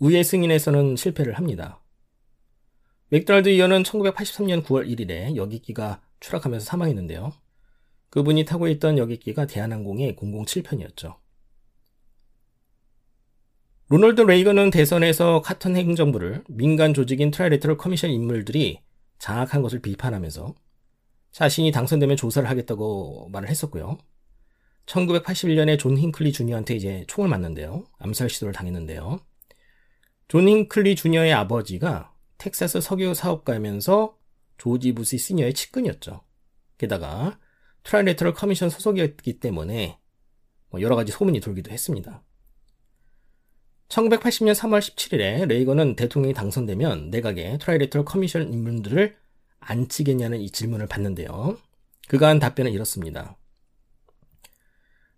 의회 0.00 0.22
승인에서는 0.22 0.96
실패를 0.96 1.34
합니다. 1.38 1.82
맥도날드 3.08 3.48
의원은 3.48 3.84
1983년 3.84 4.62
9월 4.62 4.86
1일에 4.86 5.36
여객기가 5.36 6.02
추락하면서 6.20 6.64
사망했는데요. 6.66 7.32
그분이 8.10 8.44
타고 8.44 8.68
있던 8.68 8.98
여객기가 8.98 9.46
대한항공의 9.46 10.16
007편이었죠. 10.16 11.21
로널드 13.92 14.22
레이건은 14.22 14.70
대선에서 14.70 15.42
카터 15.42 15.76
행정부를 15.76 16.44
민간 16.48 16.94
조직인 16.94 17.30
Trilateral 17.30 17.76
Commission 17.76 18.10
인물들이 18.10 18.80
장악한 19.18 19.60
것을 19.60 19.82
비판하면서 19.82 20.54
자신이 21.30 21.72
당선되면 21.72 22.16
조사를 22.16 22.48
하겠다고 22.48 23.28
말을 23.30 23.50
했었고요. 23.50 23.98
1981년에 24.86 25.78
존 25.78 25.98
힌클리 25.98 26.32
주니어한테 26.32 26.74
이제 26.74 27.04
총을 27.06 27.28
맞는데요. 27.28 27.84
암살 27.98 28.30
시도를 28.30 28.54
당했는데요. 28.54 29.20
존 30.26 30.48
힌클리 30.48 30.96
주니어의 30.96 31.34
아버지가 31.34 32.14
텍사스 32.38 32.80
석유 32.80 33.12
사업가이면서 33.12 34.16
조지 34.56 34.94
부시 34.94 35.18
시니어의 35.18 35.52
측근이었죠. 35.52 36.22
게다가 36.78 37.38
Trilateral 37.82 38.32
Commission 38.32 38.70
소속이었기 38.70 39.38
때문에 39.38 39.98
뭐 40.70 40.80
여러 40.80 40.96
가지 40.96 41.12
소문이 41.12 41.40
돌기도 41.40 41.70
했습니다. 41.70 42.22
1980년 43.92 44.54
3월 44.54 44.80
17일에 44.80 45.46
레이건은 45.46 45.96
대통령이 45.96 46.32
당선되면 46.32 47.10
내각에 47.10 47.58
Trilateral 47.58 48.06
Commission 48.06 48.50
인물들을 48.50 49.14
앉히겠냐는 49.60 50.40
이 50.40 50.50
질문을 50.50 50.86
받는데요. 50.86 51.58
그가 52.08 52.28
한 52.28 52.38
답변은 52.38 52.72
이렇습니다. 52.72 53.36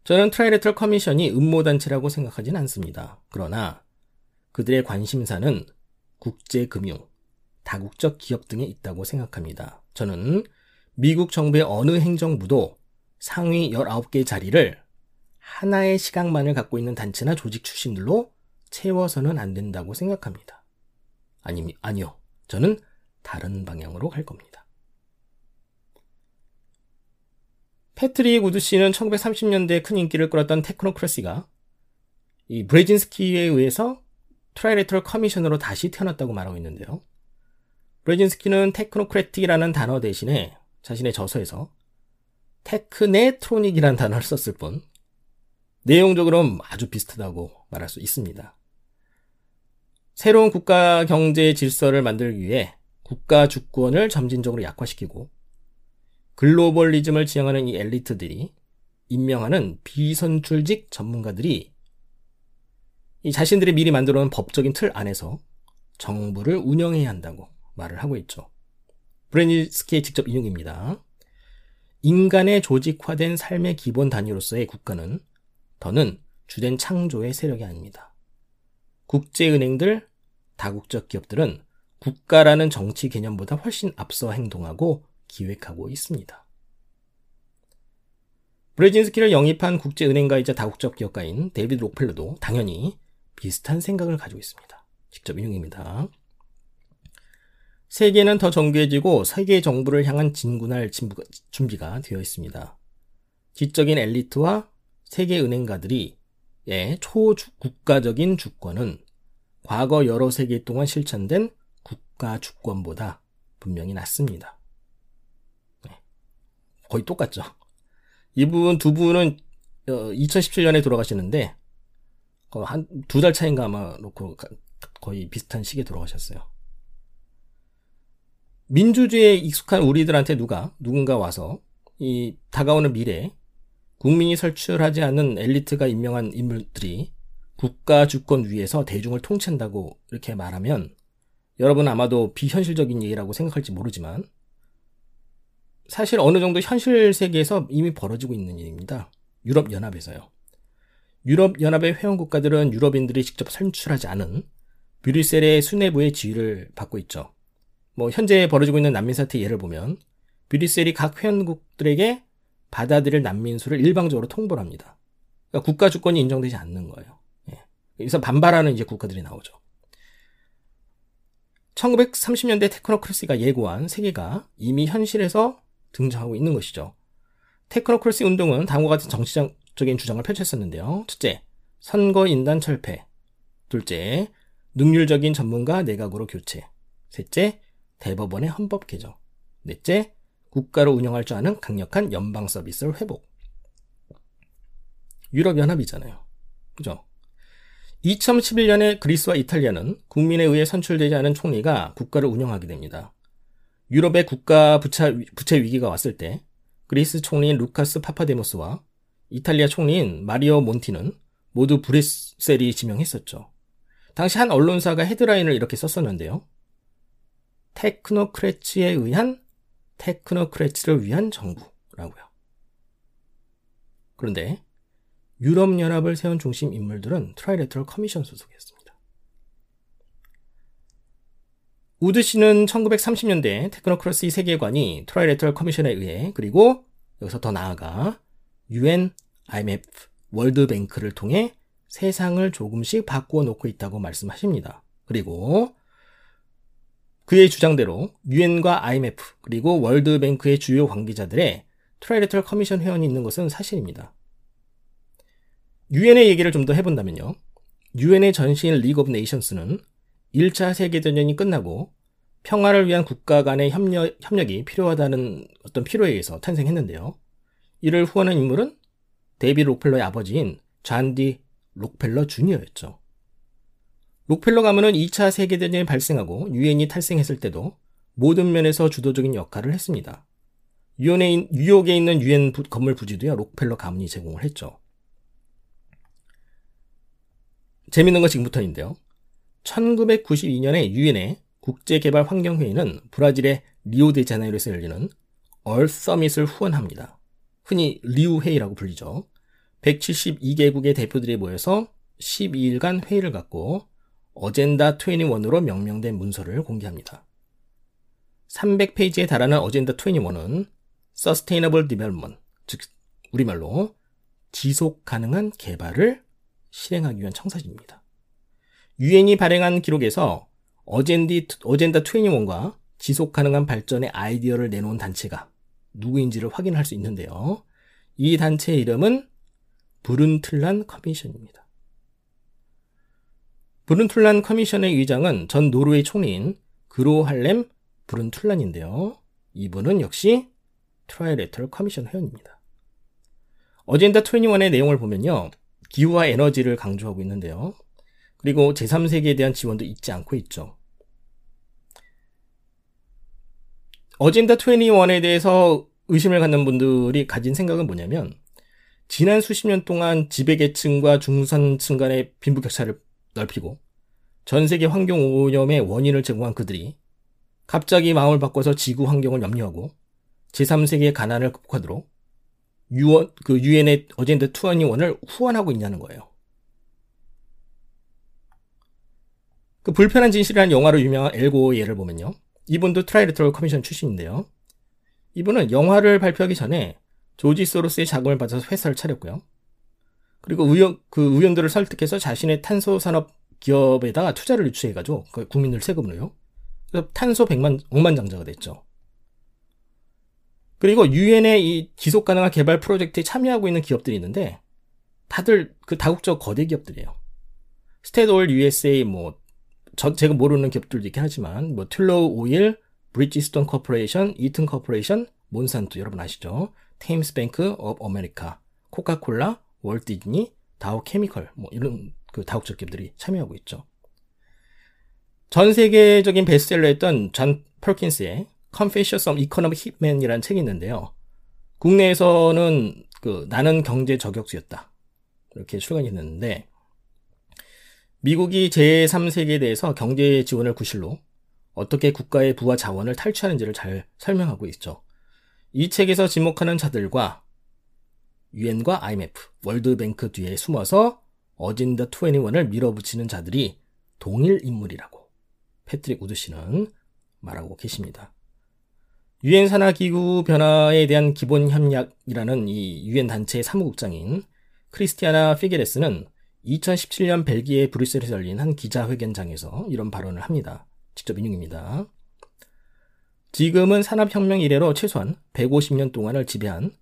저는 0.03 0.31
Trilateral 0.31 0.75
Commission이 0.75 1.31
음모단체라고 1.31 2.09
생각하진 2.09 2.57
않습니다. 2.57 3.23
그러나 3.31 3.85
그들의 4.51 4.83
관심사는 4.83 5.67
국제금융, 6.19 7.07
다국적 7.63 8.19
기업 8.19 8.49
등에 8.49 8.65
있다고 8.65 9.05
생각합니다. 9.05 9.83
저는 9.95 10.45
미국 10.95 11.31
정부의 11.31 11.63
어느 11.63 11.99
행정부도 12.01 12.77
상위 13.21 13.71
19개 13.71 14.27
자리를 14.27 14.77
하나의 15.39 15.99
시각만을 15.99 16.55
갖고 16.55 16.79
있는 16.79 16.97
단체나 16.97 17.37
조직 17.37 17.63
출신들로 17.63 18.34
채워서는 18.75 19.39
안 19.39 19.55
된다고 19.55 19.95
생각합니다. 19.95 20.65
아니, 21.43 21.75
아니요. 21.81 22.19
저는 22.49 22.81
다른 23.23 23.65
방향으로 23.65 24.09
갈 24.09 24.27
겁니다. 24.27 24.67
패트릭 27.95 28.45
우드 28.45 28.59
씨는 28.59 28.91
1930년대에 28.91 29.85
큰 29.85 29.97
인기를 29.97 30.29
끌었던 30.29 30.63
테크노크래시가 30.63 31.47
이 32.49 32.67
브레진스키에 32.67 33.43
의해서 33.43 34.03
Trilateral 34.55 35.05
Commission으로 35.05 35.59
다시 35.59 35.93
태어났다고 35.93 36.33
말하고 36.33 36.57
있는데요. 36.57 37.05
브레진스키는 38.03 38.73
technocratic이라는 38.73 39.71
단어 39.71 40.01
대신에 40.01 40.59
자신의 40.83 41.13
저서에서 41.13 41.73
technetronic이라는 42.65 43.97
단어를 43.97 44.25
썼을 44.25 44.59
뿐 44.59 44.83
내용적으로는 45.85 46.59
아주 46.65 46.91
비슷하다고 46.91 47.53
말할 47.71 47.89
수 47.89 48.01
있습니다. 48.01 48.57
새로운 50.15 50.51
국가 50.51 51.05
경제 51.07 51.55
질서를 51.55 52.03
만들기 52.03 52.41
위해 52.41 52.75
국가 53.03 53.49
주권을 53.49 54.09
점진적으로 54.09 54.63
약화시키고 54.63 55.29
글로벌리즘을 56.37 57.27
지향하는 57.27 57.69
이 57.69 57.77
엘리트들이 57.77 58.55
임명하는 59.09 59.79
비선출직 59.85 60.91
전문가들이 60.91 61.73
이 63.25 63.33
자신들이 63.33 63.73
미리 63.73 63.91
만들어 63.91 64.21
놓은 64.21 64.31
법적인 64.31 64.73
틀 64.73 64.91
안에서 64.95 65.39
정부를 65.99 66.57
운영해야 66.57 67.09
한다고 67.09 67.49
말을 67.75 68.03
하고 68.03 68.17
있죠. 68.17 68.51
브레니스키의 69.31 70.03
직접 70.03 70.29
인용입니다. 70.29 71.03
인간의 72.03 72.63
조직화된 72.63 73.37
삶의 73.37 73.77
기본 73.77 74.11
단위로서의 74.11 74.67
국가는 74.67 75.19
더는 75.81 76.21
주된 76.47 76.79
창조의 76.79 77.33
세력이 77.33 77.65
아닙니다. 77.65 78.14
국제은행들, 79.15 80.09
다국적 80.57 81.07
기업들은 81.07 81.63
국가라는 82.01 82.69
정치 82.69 83.09
개념보다 83.09 83.55
훨씬 83.55 83.93
앞서 83.95 84.33
행동하고 84.33 85.05
기획하고 85.29 85.89
있습니다. 85.89 86.45
브레진스키를 88.75 89.31
영입한 89.31 89.79
국제은행가이자 89.79 90.55
다국적 90.55 90.97
기업가인 90.97 91.53
데이비드 91.53 91.81
록펠러도 91.81 92.39
당연히 92.41 92.99
비슷한 93.37 93.81
생각을 93.81 94.17
가지고 94.17 94.41
있습니다. 94.41 94.85
직접 95.11 95.39
인용입니다. 95.39 96.09
세계는 97.91 98.39
더 98.39 98.51
정교해지고 98.51 99.23
세계 99.23 99.61
정부를 99.61 100.07
향한 100.07 100.33
진군할 100.33 100.91
준비가 101.53 102.01
되어 102.01 102.21
있습니다. 102.21 102.79
지적인 103.53 103.97
엘리트와 103.97 104.69
세계 105.05 105.39
은행가들이 105.39 106.19
의 106.67 106.99
초국가적인 106.99 108.39
주권은 108.39 109.04
과거 109.65 110.07
여러 110.07 110.31
세기 110.31 110.65
동안 110.65 110.87
실천된 110.87 111.51
국가 111.83 112.39
주권보다 112.39 113.21
분명히 113.61 113.95
낫습니다. 113.95 114.59
네. 115.85 116.01
거의 116.89 117.05
똑같죠. 117.05 117.43
이분 118.35 118.79
두 118.79 118.93
분은 118.93 119.39
2017년에 119.87 120.79
어, 120.79 120.83
돌아가시는데 120.83 121.55
한 122.51 122.87
두 123.09 123.21
달 123.21 123.33
차인가 123.33 123.65
아마 123.65 123.97
놓고 123.99 124.37
거의 125.01 125.29
비슷한 125.29 125.63
시기에 125.63 125.83
돌아가셨어요. 125.85 126.49
민주주의에 128.67 129.35
익숙한 129.35 129.83
우리들한테 129.83 130.37
누가 130.37 130.75
누군가 130.79 131.17
와서 131.17 131.61
이 131.99 132.37
다가오는 132.51 132.93
미래에 132.93 133.35
국민이 133.99 134.37
설출하지 134.37 135.03
않는 135.03 135.39
엘리트가 135.39 135.87
임명한 135.87 136.33
인물들이 136.35 137.14
국가 137.57 138.07
주권 138.07 138.45
위에서 138.45 138.85
대중을 138.85 139.21
통치한다고 139.21 139.99
이렇게 140.11 140.35
말하면 140.35 140.95
여러분 141.61 141.87
아마도 141.87 142.35
비현실적인 142.35 143.03
얘기라고 143.03 143.33
생각할지 143.33 143.73
모르지만 143.73 144.25
사실 145.89 146.19
어느 146.19 146.41
정도 146.41 146.61
현실 146.61 147.13
세계에서 147.13 147.69
이미 147.71 147.93
벌어지고 147.95 148.35
있는 148.35 148.59
일입니다. 148.59 149.11
유럽 149.45 149.71
연합에서요. 149.71 150.31
유럽 151.27 151.61
연합의 151.61 151.95
회원 151.95 152.17
국가들은 152.17 152.73
유럽인들이 152.73 153.23
직접 153.23 153.51
선출하지 153.51 154.07
않은 154.09 154.43
브뤼셀의 155.03 155.63
수뇌부의 155.63 156.13
지휘를 156.13 156.71
받고 156.75 156.99
있죠. 156.99 157.33
뭐 157.95 158.11
현재 158.11 158.49
벌어지고 158.49 158.79
있는 158.79 158.93
난민 158.93 159.15
사태 159.15 159.39
예를 159.39 159.59
보면 159.59 159.99
브뤼셀이 160.49 160.95
각 160.95 161.23
회원국들에게 161.23 162.23
받아들일 162.71 163.23
난민 163.23 163.59
수를 163.59 163.81
일방적으로 163.81 164.27
통보를 164.27 164.61
합니다. 164.61 164.99
그러니까 165.51 165.65
국가 165.65 165.89
주권이 165.89 166.21
인정되지 166.21 166.57
않는 166.57 166.89
거예요. 166.89 167.19
예. 167.99 168.05
그래서 168.05 168.21
반발하는 168.21 168.73
이제 168.73 168.85
국가들이 168.85 169.23
나오죠. 169.23 169.61
1930년대 171.75 172.71
테크노크래시가 172.71 173.41
예고한 173.41 173.89
세계가 173.89 174.49
이미 174.57 174.87
현실에서 174.87 175.61
등장하고 175.93 176.37
있는 176.37 176.55
것이죠. 176.55 176.95
테크노크래시 177.69 178.25
운동은 178.25 178.67
다음과 178.67 178.91
같은 178.91 179.11
정치적인 179.11 179.99
주장을 179.99 180.23
펼쳤었는데요. 180.23 181.05
첫째, 181.09 181.43
선거인단 181.81 182.61
철폐. 182.61 183.05
둘째, 183.69 184.31
능률적인 184.75 185.33
전문가 185.35 185.83
내각으로 185.83 186.27
교체. 186.27 186.69
셋째, 187.11 187.61
대법원의 187.99 188.51
헌법 188.51 188.87
개정. 188.87 189.17
넷째, 189.63 190.15
국가를 190.51 190.93
운영할 190.93 191.25
줄 191.25 191.37
아는 191.37 191.59
강력한 191.61 192.13
연방 192.13 192.47
서비스를 192.47 193.01
회복. 193.01 193.29
유럽연합이잖아요. 195.33 196.25
그죠? 196.77 197.05
2011년에 198.05 199.01
그리스와 199.01 199.35
이탈리아는 199.35 199.99
국민에 200.09 200.45
의해 200.45 200.65
선출되지 200.65 201.15
않은 201.15 201.35
총리가 201.35 201.95
국가를 201.95 202.29
운영하게 202.29 202.67
됩니다. 202.67 203.15
유럽의 203.91 204.27
국가 204.27 204.79
부차, 204.81 205.13
부채 205.35 205.63
위기가 205.63 205.89
왔을 205.89 206.17
때 206.17 206.45
그리스 206.87 207.21
총리인 207.21 207.57
루카스 207.57 208.01
파파데모스와 208.01 208.83
이탈리아 209.31 209.67
총리인 209.67 210.27
마리오 210.27 210.61
몬티는 210.61 211.13
모두 211.53 211.81
브뤼셀이 211.81 212.75
지명했었죠. 212.75 213.51
당시 214.15 214.39
한 214.39 214.51
언론사가 214.51 215.05
헤드라인을 215.05 215.55
이렇게 215.55 215.77
썼었는데요. 215.77 216.47
technocrats에 217.75 218.91
의한 218.91 219.43
technocrats를 219.99 221.05
위한 221.05 221.31
정부라고요. 221.31 222.25
그런데 224.17 224.64
유럽연합을 225.45 226.17
세운 226.17 226.39
중심 226.39 226.73
인물들은 226.73 227.35
Trilateral 227.37 227.85
Commission 227.85 228.25
소속이었습니다. 228.25 228.95
우드 232.01 232.23
씨는 232.23 232.65
1930년대 232.65 233.71
테크노크러시 233.71 234.31
세계관이 234.31 235.05
Trilateral 235.07 235.55
Commission에 235.55 235.91
의해 235.93 236.33
그리고 236.35 236.87
여기서 237.21 237.41
더 237.41 237.53
나아가 237.53 238.19
UN, 238.71 239.11
IMF, 239.49 239.87
World 240.31 240.62
Bank를 240.62 241.13
통해 241.13 241.55
세상을 241.89 242.51
조금씩 242.51 243.05
바꾸어 243.05 243.45
놓고 243.45 243.69
있다고 243.69 243.99
말씀하십니다. 243.99 244.83
그리고 245.05 245.75
그의 247.27 247.51
주장대로 247.51 248.11
유엔과 248.29 248.87
IMF 248.87 249.23
그리고 249.43 249.81
World 249.81 250.16
Bank의 250.16 250.59
주요 250.59 250.87
관계자들의 250.87 251.65
Trilateral 252.01 252.45
Commission 252.45 252.81
회원이 252.81 253.07
있는 253.07 253.23
것은 253.23 253.51
사실입니다. 253.51 254.15
유엔의 255.95 256.29
얘기를 256.29 256.51
좀 256.51 256.67
더 256.67 256.73
해본다면요. 256.73 257.35
유엔의 257.97 258.33
전신인 258.33 258.75
League 258.81 259.03
of 259.03 259.13
Nations는 259.13 259.79
1차 260.35 260.75
세계대전이 260.75 261.37
끝나고 261.37 261.93
평화를 262.43 262.89
위한 262.89 263.05
국가 263.05 263.45
간의 263.45 263.71
협력, 263.71 264.17
협력이 264.21 264.65
필요하다는 264.65 265.47
어떤 265.63 265.85
필요에 265.85 266.11
의해서 266.11 266.41
탄생했는데요. 266.41 267.15
이를 267.81 268.05
후원한 268.05 268.37
인물은 268.37 268.77
데이비드 269.39 269.63
록펠러의 269.63 270.03
아버지인 270.03 270.59
존 270.83 271.16
D. 271.16 271.39
록펠러 271.75 272.27
주니어였죠. 272.27 272.99
록펠러 274.27 274.63
가문은 274.63 274.95
2차 274.95 275.31
세계대전이 275.31 275.85
발생하고 275.85 276.53
유엔이 276.53 276.89
탄생했을 276.89 277.39
때도 277.39 277.77
모든 278.15 278.51
면에서 278.51 278.91
주도적인 278.91 279.37
역할을 279.37 279.73
했습니다. 279.73 280.27
유엔에, 280.99 281.51
뉴욕에 281.53 281.97
있는 281.97 282.21
유엔 282.21 282.53
건물 282.53 282.97
부지도요, 282.97 283.37
록펠러 283.37 283.77
가문이 283.77 284.09
제공을 284.09 284.43
했죠. 284.43 284.81
재밌는 287.95 288.23
건 288.23 288.29
지금부터인데요. 288.29 288.97
1992년에 289.63 290.91
유엔의 290.91 291.39
국제개발환경회의는 291.61 293.03
브라질의 293.13 293.63
리오데자네이로에서 293.85 294.73
열리는 294.73 295.09
얼스 295.63 296.07
서밋을 296.07 296.45
후원합니다. 296.45 297.21
흔히 297.63 298.01
리우 298.03 298.41
회의라고 298.41 298.75
불리죠. 298.75 299.29
172개국의 299.83 300.97
대표들이 300.97 301.37
모여서 301.37 301.87
12일간 302.21 303.07
회의를 303.07 303.31
갖고 303.31 303.87
어젠다 304.35 304.99
21으로 304.99 305.63
명명된 305.63 306.17
문서를 306.17 306.65
공개합니다. 306.65 307.25
300페이지에 308.49 309.29
달하는 309.29 309.61
어젠다 309.61 309.93
21은 309.93 310.67
Sustainable 311.17 311.87
Development, 311.87 312.41
즉 312.67 312.81
우리말로 313.31 313.95
지속 314.51 315.05
가능한 315.05 315.53
개발을 315.57 316.24
실행하기 316.75 317.21
위한 317.21 317.33
청사진입니다. 317.33 318.03
유엔이 318.99 319.37
발행한 319.37 319.81
기록에서 319.81 320.49
어젠디, 320.85 321.47
어젠다 321.63 322.01
21과 322.01 322.77
지속 322.99 323.33
가능한 323.33 323.65
발전의 323.65 324.11
아이디어를 324.11 324.71
내놓은 324.71 324.99
단체가 324.99 325.49
누구인지를 325.93 326.51
확인할 326.53 326.85
수 326.85 326.95
있는데요. 326.95 327.63
이 328.17 328.37
단체의 328.37 328.81
이름은 328.81 329.29
브룬틀란 330.03 330.89
Commission입니다. 330.89 331.65
브룬틀란 333.87 334.43
Commission의 334.43 334.95
의장은 334.95 335.47
전 335.49 335.71
노르웨이 335.71 336.03
총리인 336.03 336.59
그로 336.89 337.23
할렘 337.23 337.69
브룬틀란인데요. 338.09 339.17
이분은 339.53 340.01
역시 340.01 340.49
Trilateral 341.07 341.71
Commission 341.71 342.09
회원입니다. 342.09 342.61
어젠다 343.87 344.23
21의 344.23 344.71
내용을 344.71 344.99
보면요. 344.99 345.51
기후와 345.95 346.27
에너지를 346.27 346.75
강조하고 346.75 347.23
있는데요. 347.23 347.73
그리고 348.39 348.75
제3세계에 348.75 349.37
대한 349.37 349.55
지원도 349.55 349.85
잊지 349.85 350.11
않고 350.11 350.35
있죠. 350.37 350.77
어젠다 354.19 354.57
21에 354.57 355.23
대해서 355.23 355.87
의심을 356.09 356.41
갖는 356.41 356.65
분들이 356.65 357.29
가진 357.29 357.55
생각은 357.55 357.87
뭐냐면 357.87 358.35
지난 359.07 359.41
수십 359.41 359.69
년 359.69 359.85
동안 359.85 360.29
지배계층과 360.31 361.21
중산층 361.21 361.97
간의 361.97 362.33
빈부격차를 362.41 363.01
넓히고 363.35 363.79
전 364.47 364.67
세계 364.67 364.87
환경 364.87 365.25
오염의 365.25 365.79
원인을 365.81 366.25
제공한 366.25 366.55
그들이 366.55 366.97
갑자기 367.69 368.15
마음을 368.15 368.41
바꿔서 368.41 368.75
지구 368.75 369.05
환경을 369.05 369.43
염려하고 369.43 369.91
제3세계의 370.51 371.15
가난을 371.15 371.53
극복하도록 371.53 372.14
유원, 372.91 373.31
그 373.45 373.59
유엔의 373.59 374.09
어젠다 374.17 374.47
21을 374.47 375.19
후원하고 375.29 375.73
있냐는 375.73 375.99
거예요. 375.99 376.29
그 379.83 379.93
불편한 379.93 380.31
진실이라는 380.31 380.71
영화로 380.71 381.01
유명한 381.01 381.35
앨 381.35 381.53
고어 381.53 381.77
예를 381.77 381.95
보면요. 381.95 382.33
이분도 382.67 383.05
Trilateral 383.05 383.53
Commission 383.53 383.83
출신인데요. 383.83 384.47
이분은 385.35 385.71
영화를 385.71 386.19
발표하기 386.19 386.55
전에 386.55 386.97
조지 387.37 387.67
소로스의 387.67 388.07
자금을 388.07 388.39
받아서 388.39 388.67
회사를 388.71 388.95
차렸고요. 388.95 389.43
그리고 390.41 390.65
의원, 390.65 390.99
그 391.11 391.23
의원들을 391.23 391.69
설득해서 391.69 392.19
자신의 392.19 392.63
탄소 392.63 392.99
산업 392.99 393.33
기업에다가 393.61 394.35
투자를 394.35 394.67
유치해가지고 394.67 395.25
그 395.33 395.49
국민들 395.49 395.81
세금으로요. 395.81 396.33
그래서 396.91 397.09
탄소 397.13 397.45
100만, 397.45 397.83
억만장자가 397.91 398.45
됐죠. 398.45 398.85
그리고 400.85 401.11
유엔의 401.11 401.67
이 401.67 401.91
지속 401.97 402.27
가능한 402.27 402.51
개발 402.51 402.79
프로젝트에 402.79 403.23
참여하고 403.23 403.69
있는 403.69 403.81
기업들이 403.81 404.17
있는데 404.17 404.61
다들 405.29 405.75
그 405.87 405.97
다국적 405.97 406.39
거대 406.39 406.67
기업들이에요. 406.67 407.15
Statoil 408.03 408.51
USA 408.51 409.03
뭐 409.03 409.41
저, 409.97 410.13
제가 410.13 410.35
모르는 410.35 410.69
기업들도 410.69 411.07
있긴 411.07 411.23
하지만 411.23 411.75
뭐 411.75 411.87
Tullow 411.89 412.35
Oil, 412.35 412.79
브리지스톤 413.15 413.65
Corporation, 413.65 414.35
이튼 414.37 414.67
Corporation, 414.67 415.27
몬산토 415.49 415.99
여러분 416.01 416.21
아시죠? 416.21 416.75
테임스 416.99 417.33
Bank 417.33 417.77
of 417.79 418.05
America, 418.05 418.61
코카콜라, 418.91 419.63
월트 419.81 420.05
디즈니, 420.05 420.53
다우 420.79 421.03
케미컬 421.03 421.49
뭐 421.55 421.71
이런 421.73 422.13
그 422.31 422.45
다국적 422.45 422.77
기업들이 422.77 423.15
참여하고 423.17 423.55
있죠. 423.55 423.87
전 425.49 425.73
세계적인 425.73 426.45
베스트셀러였던 426.45 427.33
존 427.33 427.65
퍼킨스의 427.81 428.49
Confessions 428.75 429.29
of 429.29 429.41
Economic 429.41 429.81
Hitman이라는 429.81 430.43
책이 430.43 430.59
있는데요. 430.61 431.15
국내에서는 431.79 433.05
그 433.21 433.47
나는 433.49 433.83
경제 433.83 434.19
저격수였다. 434.19 434.93
이렇게 435.55 435.79
출간이 435.79 436.11
됐는데 436.11 436.69
미국이 438.21 438.71
제3세계에 438.71 439.61
대해서 439.61 439.95
경제 439.95 440.45
지원을 440.45 440.75
구실로 440.75 441.19
어떻게 441.75 442.13
국가의 442.13 442.57
부와 442.57 442.77
자원을 442.77 443.15
탈취하는지를 443.15 443.73
잘 443.73 444.07
설명하고 444.19 444.67
있죠. 444.67 445.03
이 445.73 445.91
책에서 445.91 446.29
지목하는 446.29 446.79
자들과 446.79 447.45
유엔과 448.55 449.05
IMF, 449.05 449.41
World 449.65 450.02
Bank 450.02 450.33
뒤에 450.33 450.57
숨어서 450.57 451.23
어젠다 451.57 452.11
21을 452.11 452.69
밀어붙이는 452.69 453.29
자들이 453.29 453.79
동일 454.19 454.61
인물이라고 454.63 455.29
패트릭 455.85 456.23
우드 456.23 456.35
씨는 456.35 456.93
말하고 457.41 457.77
계십니다. 457.77 458.34
유엔 459.45 459.69
산하 459.69 459.93
기후 459.93 460.43
변화에 460.43 461.07
대한 461.07 461.35
기본 461.35 461.69
협약이라는 461.69 462.67
이 462.67 463.07
유엔 463.07 463.27
단체의 463.27 463.63
사무국장인 463.63 464.43
크리스티아나 464.89 465.57
피게레스는 465.57 466.27
2017년 466.65 467.45
벨기에 467.45 467.91
브뤼셀에서 467.91 468.37
열린 468.37 468.59
한 468.59 468.75
기자회견장에서 468.75 469.85
이런 469.91 470.11
발언을 470.11 470.41
합니다. 470.41 470.87
직접 471.15 471.39
인용입니다. 471.39 472.07
지금은 473.53 474.03
산업혁명 474.03 474.63
이래로 474.63 474.95
최소한 474.95 475.37
150년 475.53 476.11
동안을 476.11 476.47
지배한 476.47 476.93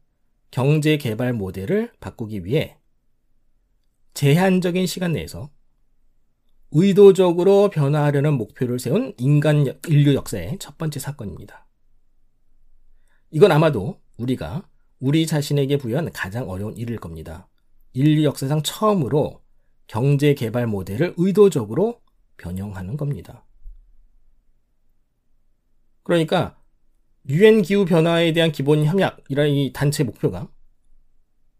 경제 0.50 0.96
개발 0.96 1.33
모델을 1.33 1.92
바꾸기 2.00 2.44
위해 2.44 2.76
제한적인 4.14 4.87
시간 4.87 5.12
내에서 5.12 5.48
의도적으로 6.72 7.70
변화하려는 7.70 8.33
목표를 8.33 8.81
세운 8.81 9.14
인간 9.18 9.64
인류 9.87 10.14
역사의 10.14 10.57
첫 10.59 10.76
번째 10.76 10.98
사건입니다. 10.98 11.62
이건 13.33 13.51
아마도 13.51 13.99
우리가 14.18 14.68
우리 15.01 15.27
자신에게 15.27 15.79
부여한 15.79 16.12
가장 16.12 16.49
어려운 16.49 16.77
일일 16.77 16.99
겁니다. 16.99 17.49
인류 17.95 18.25
역사상 18.25 18.62
처음으로 18.62 19.40
경제 19.87 20.35
개발 20.35 20.66
모델을 20.66 21.14
의도적으로 21.16 22.01
변형하는 22.37 22.97
겁니다. 22.97 23.45
그러니까 26.03 26.59
유엔 27.29 27.62
기후 27.62 27.85
변화에 27.85 28.33
대한 28.33 28.53
기본 28.53 28.85
협약이라는 28.85 29.51
이 29.51 29.73
단체 29.73 30.05
목표가 30.05 30.49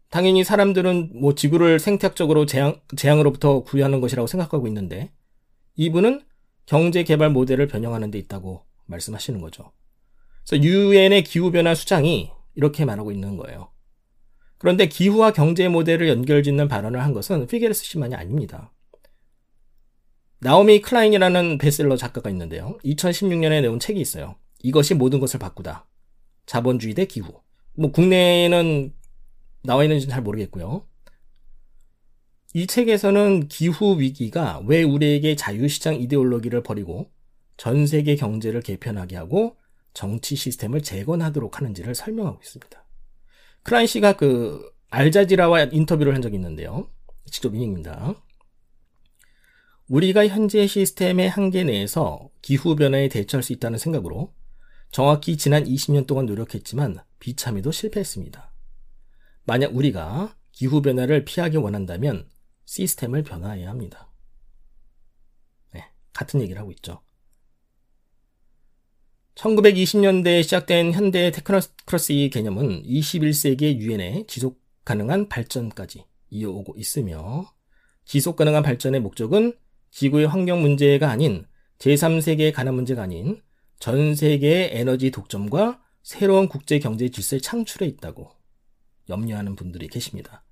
당연히 0.09 0.43
사람들은 0.43 1.19
뭐 1.19 1.33
지구를 1.33 1.79
생태학적으로 1.79 2.45
재앙, 2.45 2.79
재앙으로부터 2.95 3.63
구하는 3.63 3.99
것이라고 3.99 4.27
생각하고 4.27 4.67
있는데 4.67 5.11
이분은 5.75 6.23
경제 6.67 7.03
개발 7.03 7.31
모델을 7.31 7.67
변형하는 7.67 8.11
데 8.11 8.19
있다고 8.19 8.63
말씀하시는 8.85 9.41
거죠. 9.41 9.71
그래서 10.47 10.63
유엔의 10.63 11.23
기후 11.23 11.51
변화 11.51 11.73
수장이 11.75 12.31
이렇게 12.55 12.85
말하고 12.85 13.11
있는 13.11 13.37
거예요. 13.37 13.71
그런데 14.57 14.87
기후와 14.87 15.33
경제 15.33 15.67
모델을 15.67 16.07
연결짓는 16.07 16.67
발언을 16.67 17.03
한 17.03 17.13
것은 17.13 17.47
피게레스 17.47 17.83
씨만이 17.83 18.15
아닙니다. 18.15 18.71
나오미 20.39 20.81
클라인이라는 20.81 21.57
베스트셀러 21.57 21.95
작가가 21.95 22.29
있는데요. 22.29 22.77
2016년에 22.83 23.61
나온 23.61 23.79
책이 23.79 23.99
있어요. 23.99 24.35
이것이 24.61 24.93
모든 24.93 25.19
것을 25.19 25.39
바꾸다. 25.39 25.87
자본주의 26.45 26.93
대 26.93 27.05
기후. 27.05 27.41
뭐 27.75 27.91
국내에는 27.91 28.93
나와 29.63 29.83
있는지는 29.83 30.11
잘 30.11 30.21
모르겠고요. 30.21 30.85
이 32.53 32.67
책에서는 32.67 33.47
기후 33.47 33.99
위기가 33.99 34.61
왜 34.65 34.83
우리에게 34.83 35.35
자유시장 35.35 35.95
이데올로기를 35.95 36.61
버리고 36.61 37.11
전 37.57 37.87
세계 37.87 38.15
경제를 38.15 38.61
개편하게 38.61 39.15
하고 39.15 39.57
정치 39.93 40.35
시스템을 40.35 40.81
재건하도록 40.81 41.57
하는지를 41.57 41.95
설명하고 41.95 42.39
있습니다. 42.41 42.83
크라인 43.63 43.87
씨가 43.87 44.13
그 44.13 44.71
알자지라와 44.89 45.65
인터뷰를 45.65 46.13
한 46.13 46.21
적이 46.21 46.35
있는데요. 46.35 46.89
직접 47.29 47.53
인용입니다. 47.53 48.15
우리가 49.87 50.27
현재 50.27 50.65
시스템의 50.65 51.29
한계 51.29 51.63
내에서 51.63 52.29
기후변화에 52.41 53.09
대처할 53.09 53.43
수 53.43 53.53
있다는 53.53 53.77
생각으로 53.77 54.33
정확히 54.91 55.37
지난 55.37 55.63
20년 55.63 56.05
동안 56.05 56.25
노력했지만 56.25 56.99
비참히도 57.19 57.71
실패했습니다. 57.71 58.53
만약 59.45 59.75
우리가 59.75 60.35
기후변화를 60.51 61.25
피하기 61.25 61.57
원한다면 61.57 62.29
시스템을 62.65 63.23
변화해야 63.23 63.69
합니다. 63.69 64.11
네, 65.73 65.91
같은 66.13 66.41
얘기를 66.41 66.61
하고 66.61 66.71
있죠. 66.71 67.01
1920년대에 69.35 70.43
시작된 70.43 70.93
현대 70.93 71.31
테크노크러시 71.31 72.29
개념은 72.31 72.83
21세기의 72.83 73.77
유엔의 73.77 74.25
지속 74.27 74.61
가능한 74.85 75.29
발전까지 75.29 76.05
이어오고 76.29 76.75
있으며 76.77 77.51
지속 78.05 78.35
가능한 78.35 78.63
발전의 78.63 79.01
목적은 79.01 79.53
지구의 79.91 80.27
환경 80.27 80.61
문제가 80.61 81.09
아닌 81.09 81.45
제3세계의 81.79 82.53
가난 82.53 82.75
문제가 82.75 83.03
아닌 83.03 83.41
전 83.79 84.15
세계의 84.15 84.71
에너지 84.73 85.11
독점과 85.11 85.81
새로운 86.03 86.47
국제 86.47 86.79
경제 86.79 87.09
질서의 87.09 87.41
창출에 87.41 87.87
있다고 87.87 88.29
염려하는 89.09 89.55
분들이 89.55 89.87
계십니다. 89.87 90.43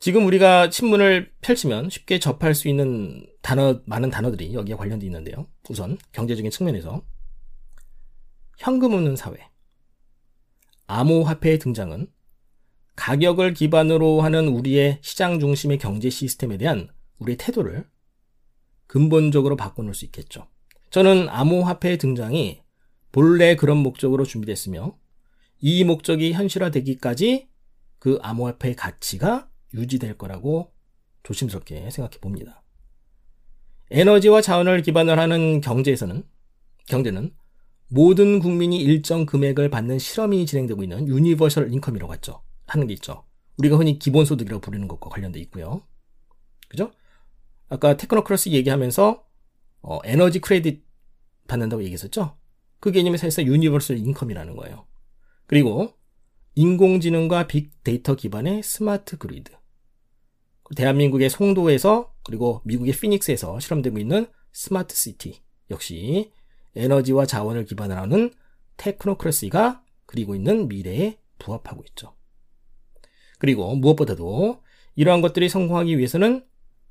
지금 0.00 0.26
우리가 0.26 0.70
신문을 0.70 1.32
펼치면 1.40 1.90
쉽게 1.90 2.18
접할 2.20 2.54
수 2.54 2.68
있는 2.68 3.26
단어, 3.42 3.80
많은 3.86 4.10
단어들이 4.10 4.54
여기에 4.54 4.76
관련되어 4.76 5.06
있는데요. 5.06 5.48
우선 5.68 5.98
경제적인 6.12 6.50
측면에서 6.50 7.02
현금 8.58 8.92
없는 8.92 9.14
사회, 9.14 9.36
암호화폐의 10.88 11.60
등장은 11.60 12.10
가격을 12.96 13.54
기반으로 13.54 14.20
하는 14.20 14.48
우리의 14.48 14.98
시장 15.00 15.38
중심의 15.38 15.78
경제 15.78 16.10
시스템에 16.10 16.58
대한 16.58 16.88
우리의 17.18 17.36
태도를 17.36 17.88
근본적으로 18.88 19.54
바꿔놓을 19.54 19.94
수 19.94 20.04
있겠죠. 20.06 20.48
저는 20.90 21.28
암호화폐의 21.28 21.98
등장이 21.98 22.60
본래 23.12 23.54
그런 23.54 23.76
목적으로 23.76 24.24
준비됐으며 24.24 24.98
이 25.60 25.84
목적이 25.84 26.32
현실화되기까지 26.32 27.48
그 28.00 28.18
암호화폐의 28.22 28.74
가치가 28.74 29.48
유지될 29.72 30.18
거라고 30.18 30.72
조심스럽게 31.22 31.90
생각해 31.90 32.18
봅니다. 32.20 32.64
에너지와 33.92 34.40
자원을 34.40 34.82
기반으로 34.82 35.20
하는 35.20 35.60
경제에서는 35.60 36.24
경제는 36.86 37.32
모든 37.88 38.38
국민이 38.38 38.78
일정 38.78 39.26
금액을 39.26 39.70
받는 39.70 39.98
실험이 39.98 40.46
진행되고 40.46 40.82
있는 40.82 41.08
universal 41.08 41.72
income이라고 41.72 42.12
하죠. 42.14 42.42
하는 42.66 42.86
게 42.86 42.94
있죠. 42.94 43.24
우리가 43.56 43.76
흔히 43.76 43.98
기본소득이라고 43.98 44.60
부르는 44.60 44.88
것과 44.88 45.08
관련돼 45.08 45.40
있고요. 45.40 45.82
그죠? 46.68 46.92
아까 47.68 47.96
테크노크라시 47.96 48.50
얘기하면서 48.50 49.24
어, 49.80 49.98
에너지 50.04 50.38
크레딧 50.40 50.84
받는다고 51.46 51.82
얘기했었죠? 51.82 52.36
그 52.80 52.92
개념이 52.92 53.18
사실상 53.18 53.46
universal 53.46 53.98
income이라는 53.98 54.54
거예요. 54.56 54.86
그리고 55.46 55.94
인공지능과 56.54 57.46
빅데이터 57.46 58.14
기반의 58.14 58.62
스마트 58.62 59.16
그리드. 59.16 59.52
대한민국의 60.76 61.30
송도에서 61.30 62.12
그리고 62.24 62.60
미국의 62.64 62.92
피닉스에서 62.92 63.58
실험되고 63.58 63.98
있는 63.98 64.26
스마트 64.52 64.94
시티 64.94 65.40
역시 65.70 66.30
에너지와 66.76 67.26
자원을 67.26 67.64
기반으로 67.64 68.00
하는 68.00 68.32
테크노크라시가 68.76 69.82
그리고 70.06 70.34
있는 70.34 70.68
미래에 70.68 71.18
부합하고 71.38 71.84
있죠. 71.88 72.14
그리고 73.38 73.74
무엇보다도 73.76 74.62
이러한 74.96 75.20
것들이 75.20 75.48
성공하기 75.48 75.96
위해서는 75.98 76.44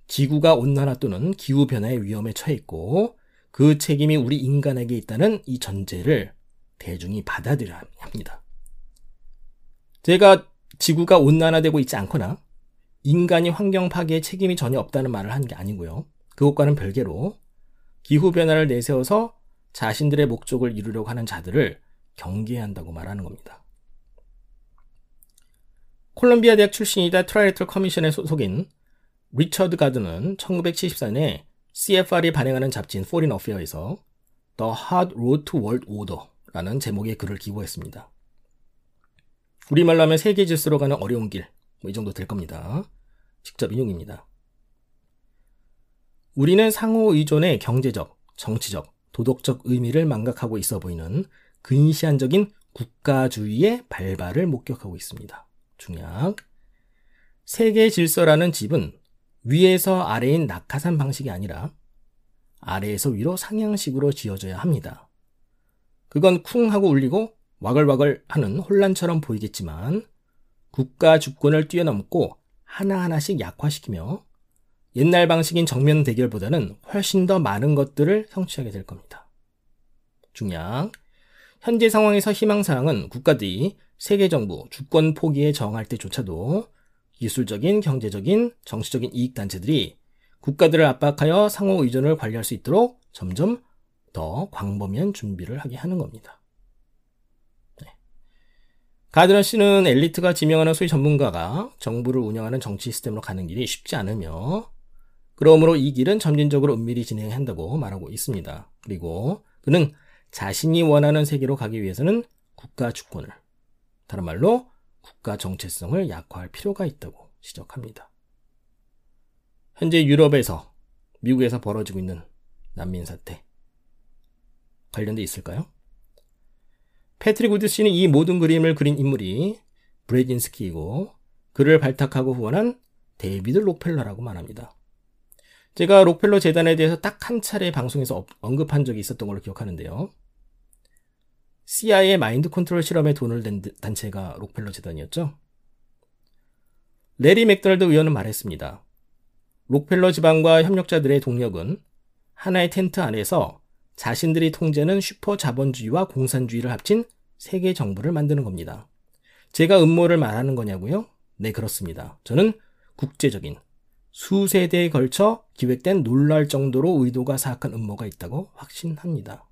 지구가 0.07 0.55
온난화 0.55 0.95
또는 0.95 1.31
기후변화의 1.31 2.03
위험에 2.03 2.33
처해 2.33 2.53
있고 2.53 3.17
그 3.51 3.77
책임이 3.77 4.15
우리 4.15 4.37
인간에게 4.37 4.95
있다는 4.97 5.41
이 5.45 5.59
전제를 5.59 6.33
대중이 6.79 7.23
받아들여야 7.23 7.81
합니다. 7.97 8.43
제가 10.03 10.47
지구가 10.79 11.17
온난화되고 11.17 11.79
있지 11.81 11.95
않거나 11.95 12.37
인간이 13.03 13.49
환경 13.49 13.89
파괴에 13.89 14.21
책임이 14.21 14.55
전혀 14.55 14.79
없다는 14.79 15.11
말을 15.11 15.33
한 15.33 15.45
게 15.45 15.55
아니고요. 15.55 16.05
그것과는 16.35 16.75
별개로 16.75 17.37
기후변화를 18.03 18.67
내세워서 18.67 19.36
자신들의 19.77 20.25
목적을 20.25 20.75
이루려고 20.75 21.07
하는 21.07 21.27
자들을 21.27 21.79
경계해야 22.15 22.63
한다고 22.63 22.91
말하는 22.91 23.23
겁니다. 23.23 23.63
콜롬비아 26.15 26.55
대학 26.55 26.71
출신이자 26.71 27.27
Trilateral 27.27 27.67
Commission에 27.67 28.09
소속인 28.09 28.67
리처드 29.33 29.77
가드는 29.77 30.37
1974년에 30.37 31.43
CFR이 31.73 32.31
발행하는 32.31 32.71
잡지인 32.71 33.03
Foreign 33.03 33.31
Affairs에서 33.31 34.03
The 34.57 34.71
Hard 34.71 35.13
Road 35.13 35.45
to 35.45 35.59
World 35.59 35.85
Order라는 35.87 36.79
제목의 36.79 37.13
글을 37.13 37.37
기고했습니다. 37.37 38.09
우리말로 39.69 40.01
하면 40.01 40.17
세계 40.17 40.47
질서로 40.47 40.79
가는 40.79 40.95
어려운 40.95 41.29
길, 41.29 41.45
뭐 41.83 41.91
이 41.91 41.93
정도 41.93 42.13
될 42.13 42.25
겁니다. 42.25 42.83
직접 43.43 43.71
인용입니다. 43.71 44.25
우리는 46.33 46.71
상호 46.71 47.13
의존의 47.13 47.59
경제적, 47.59 48.17
정치적, 48.37 48.96
도덕적 49.17 49.61
의미를 49.63 50.05
망각하고 50.05 50.59
있어 50.59 50.77
보이는 50.77 51.25
근시안적인 51.63 52.51
국가주의의 52.73 53.85
발발을 53.89 54.45
목격하고 54.45 54.95
있습니다. 54.95 55.47
중약. 55.79 56.35
세계 57.43 57.89
질서라는 57.89 58.51
집은 58.51 58.93
위에서 59.41 60.03
아래인 60.03 60.45
낙하산 60.45 60.99
방식이 60.99 61.31
아니라 61.31 61.73
아래에서 62.59 63.09
위로 63.09 63.35
상향식으로 63.35 64.11
지어져야 64.11 64.59
합니다. 64.59 65.09
그건 66.09 66.43
쿵 66.43 66.71
하고 66.71 66.87
울리고 66.87 67.35
와글와글 67.59 68.23
하는 68.27 68.59
혼란처럼 68.59 69.21
보이겠지만 69.21 70.05
국가 70.69 71.17
주권을 71.17 71.67
뛰어넘고 71.67 72.37
하나하나씩 72.65 73.39
약화시키며 73.39 74.26
옛날 74.97 75.27
방식인 75.27 75.67
정면 75.67 76.03
대결보다는 76.03 76.75
훨씬 76.91 77.27
더 77.27 77.37
많은 77.37 77.75
것들을 77.75 78.25
성취하게 78.29 78.71
될 78.71 78.83
겁니다. 78.83 79.29
중량 80.33 80.91
현재 81.61 81.87
상황에서 81.87 82.31
희망사항은 82.31 83.09
국가들이 83.09 83.77
세계정부 83.99 84.65
주권 84.71 85.13
포기에 85.13 85.51
저항할 85.51 85.85
때조차도 85.85 86.69
기술적인, 87.13 87.81
경제적인, 87.81 88.55
정치적인 88.65 89.11
이익단체들이 89.13 89.99
국가들을 90.39 90.83
압박하여 90.83 91.47
상호 91.47 91.83
의존을 91.83 92.15
관리할 92.15 92.43
수 92.43 92.55
있도록 92.55 92.99
점점 93.11 93.61
더 94.13 94.49
광범위한 94.49 95.13
준비를 95.13 95.59
하게 95.59 95.75
하는 95.75 95.99
겁니다. 95.99 96.41
네. 97.83 97.87
가드너 99.11 99.43
씨는 99.43 99.85
엘리트가 99.85 100.33
지명하는 100.33 100.73
소위 100.73 100.87
전문가가 100.87 101.71
정부를 101.77 102.19
운영하는 102.21 102.59
정치 102.59 102.89
시스템으로 102.91 103.21
가는 103.21 103.45
길이 103.45 103.67
쉽지 103.67 103.95
않으며 103.95 104.71
그러므로 105.37 105.75
이 105.75 105.93
길은 105.93 106.17
점진적으로 106.17 106.73
은밀히 106.73 107.05
진행해야 107.05 107.35
한다고 107.35 107.77
말하고 107.77 108.09
있습니다. 108.09 108.71
그리고 108.81 109.45
그는 109.61 109.93
자신이 110.31 110.81
원하는 110.81 111.25
세계로 111.25 111.55
가기 111.55 111.83
위해서는 111.83 112.23
국가 112.55 112.91
주권을, 112.91 113.29
다른 114.07 114.25
말로 114.25 114.71
국가 115.01 115.37
정체성을 115.37 116.09
약화할 116.09 116.49
필요가 116.49 116.87
있다고 116.87 117.29
지적합니다. 117.41 118.09
현재 119.75 120.03
유럽에서, 120.03 120.73
미국에서 121.19 121.61
벌어지고 121.61 121.99
있는 121.99 122.23
난민 122.73 123.05
사태, 123.05 123.43
관련돼 124.91 125.21
있을까요? 125.21 125.71
패트릭 127.19 127.51
우드 127.51 127.67
씨는 127.67 127.91
이 127.91 128.07
모든 128.07 128.39
그림을 128.39 128.73
그린 128.73 128.97
인물이 128.97 129.59
브레진스키이고 130.07 131.13
그를 131.53 131.79
발탁하고 131.79 132.33
후원한 132.33 132.81
데이비드 133.19 133.59
록펠러라고 133.59 134.23
말합니다. 134.23 134.76
제가 135.77 136.03
록펠러 136.03 136.39
재단에 136.39 136.75
대해서 136.75 136.99
딱 136.99 137.17
한 137.29 137.41
차례 137.41 137.71
방송에서 137.71 138.25
언급한 138.39 138.85
적이 138.85 139.01
있었던 139.01 139.27
걸로 139.27 139.41
기억하는데요. 139.41 140.09
CIA 141.65 142.17
마인드 142.17 142.49
컨트롤 142.49 142.81
실험에 142.81 143.13
돈을 143.13 143.43
낸 143.43 143.61
단체가 143.81 144.37
록펠러 144.39 144.71
재단이었죠. 144.71 145.37
레리 147.17 147.43
맥도날드 147.45 147.83
의원은 147.83 148.13
말했습니다. 148.13 148.81
록펠러 149.67 150.13
집안과 150.13 150.63
협력자들의 150.63 151.19
동력은 151.19 151.81
하나의 152.33 152.69
텐트 152.69 153.01
안에서 153.01 153.59
자신들이 153.97 154.51
통제하는 154.53 155.01
슈퍼 155.01 155.35
자본주의와 155.35 156.07
공산주의를 156.07 156.71
합친 156.71 157.03
세계 157.37 157.73
정부를 157.73 158.13
만드는 158.13 158.45
겁니다. 158.45 158.87
제가 159.51 159.83
음모를 159.83 160.15
말하는 160.17 160.55
거냐고요? 160.55 161.07
네, 161.35 161.51
그렇습니다. 161.51 162.19
저는 162.23 162.53
국제적인 162.95 163.57
수세대에 164.17 164.89
걸쳐 164.89 165.43
기획된 165.53 166.01
놀랄 166.01 166.47
정도로 166.47 167.05
의도가 167.05 167.37
사악한 167.37 167.71
음모가 167.71 168.07
있다고 168.07 168.49
확신합니다. 168.55 169.47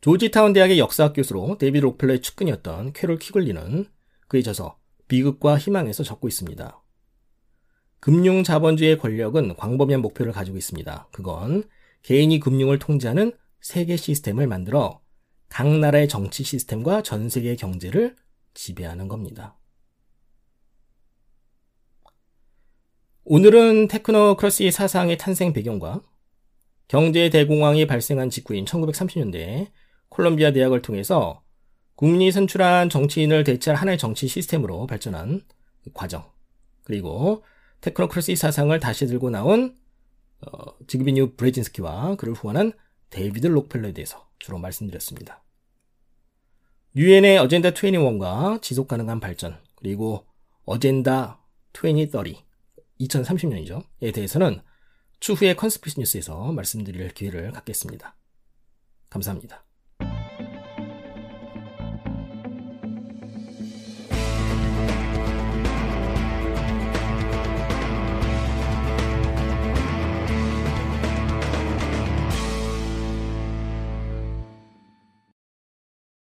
조지타운 0.00 0.52
대학의 0.52 0.78
역사학 0.78 1.14
교수로 1.14 1.58
데이비드 1.58 1.82
록펠러의 1.82 2.22
측근이었던 2.22 2.92
캐롤 2.92 3.18
퀴글리는 3.18 3.86
그의 4.28 4.42
저서 4.42 4.78
비극과 5.08 5.58
희망에서 5.58 6.04
적고 6.04 6.28
있습니다. 6.28 6.80
금융 7.98 8.44
자본주의 8.44 8.96
권력은 8.96 9.56
광범위한 9.56 10.00
목표를 10.00 10.30
가지고 10.30 10.56
있습니다. 10.56 11.08
그건 11.10 11.64
개인이 12.02 12.38
금융을 12.38 12.78
통제하는 12.78 13.32
세계 13.60 13.96
시스템을 13.96 14.46
만들어 14.46 15.00
각 15.48 15.66
나라의 15.66 16.06
정치 16.06 16.44
시스템과 16.44 17.02
전 17.02 17.28
세계 17.28 17.56
경제를 17.56 18.14
지배하는 18.54 19.08
겁니다. 19.08 19.58
오늘은 23.26 23.88
테크노크러시 23.88 24.70
사상의 24.70 25.16
탄생 25.16 25.54
배경과 25.54 26.02
경제 26.88 27.30
대공황이 27.30 27.86
발생한 27.86 28.28
직후인 28.28 28.66
1930년대에 28.66 29.70
콜롬비아 30.10 30.52
대학을 30.52 30.82
통해서 30.82 31.42
국민이 31.94 32.30
선출한 32.30 32.90
정치인을 32.90 33.44
대체할 33.44 33.80
하나의 33.80 33.96
정치 33.96 34.28
시스템으로 34.28 34.86
발전한 34.86 35.40
과정, 35.94 36.30
그리고 36.82 37.42
테크노크러시 37.80 38.36
사상을 38.36 38.78
다시 38.78 39.06
들고 39.06 39.30
나온 39.30 39.74
어, 40.42 40.76
지그비뉴 40.86 41.36
브레진스키와 41.36 42.16
그를 42.16 42.34
후원한 42.34 42.72
데이비드 43.08 43.46
록펠러에 43.46 43.92
대해서 43.92 44.28
주로 44.38 44.58
말씀드렸습니다. 44.58 45.42
유엔의 46.94 47.38
어젠다 47.38 47.70
21과 47.70 48.60
지속 48.60 48.86
가능한 48.86 49.20
발전, 49.20 49.56
그리고 49.76 50.26
어젠다 50.66 51.40
2030, 51.72 52.43
2030년이죠. 53.06 53.84
에 54.02 54.12
대해서는 54.12 54.60
추후에 55.20 55.54
컨스피러시 55.54 56.00
뉴스에서 56.00 56.52
말씀드릴 56.52 57.08
기회를 57.14 57.52
갖겠습니다. 57.52 58.16
감사합니다. 59.10 59.63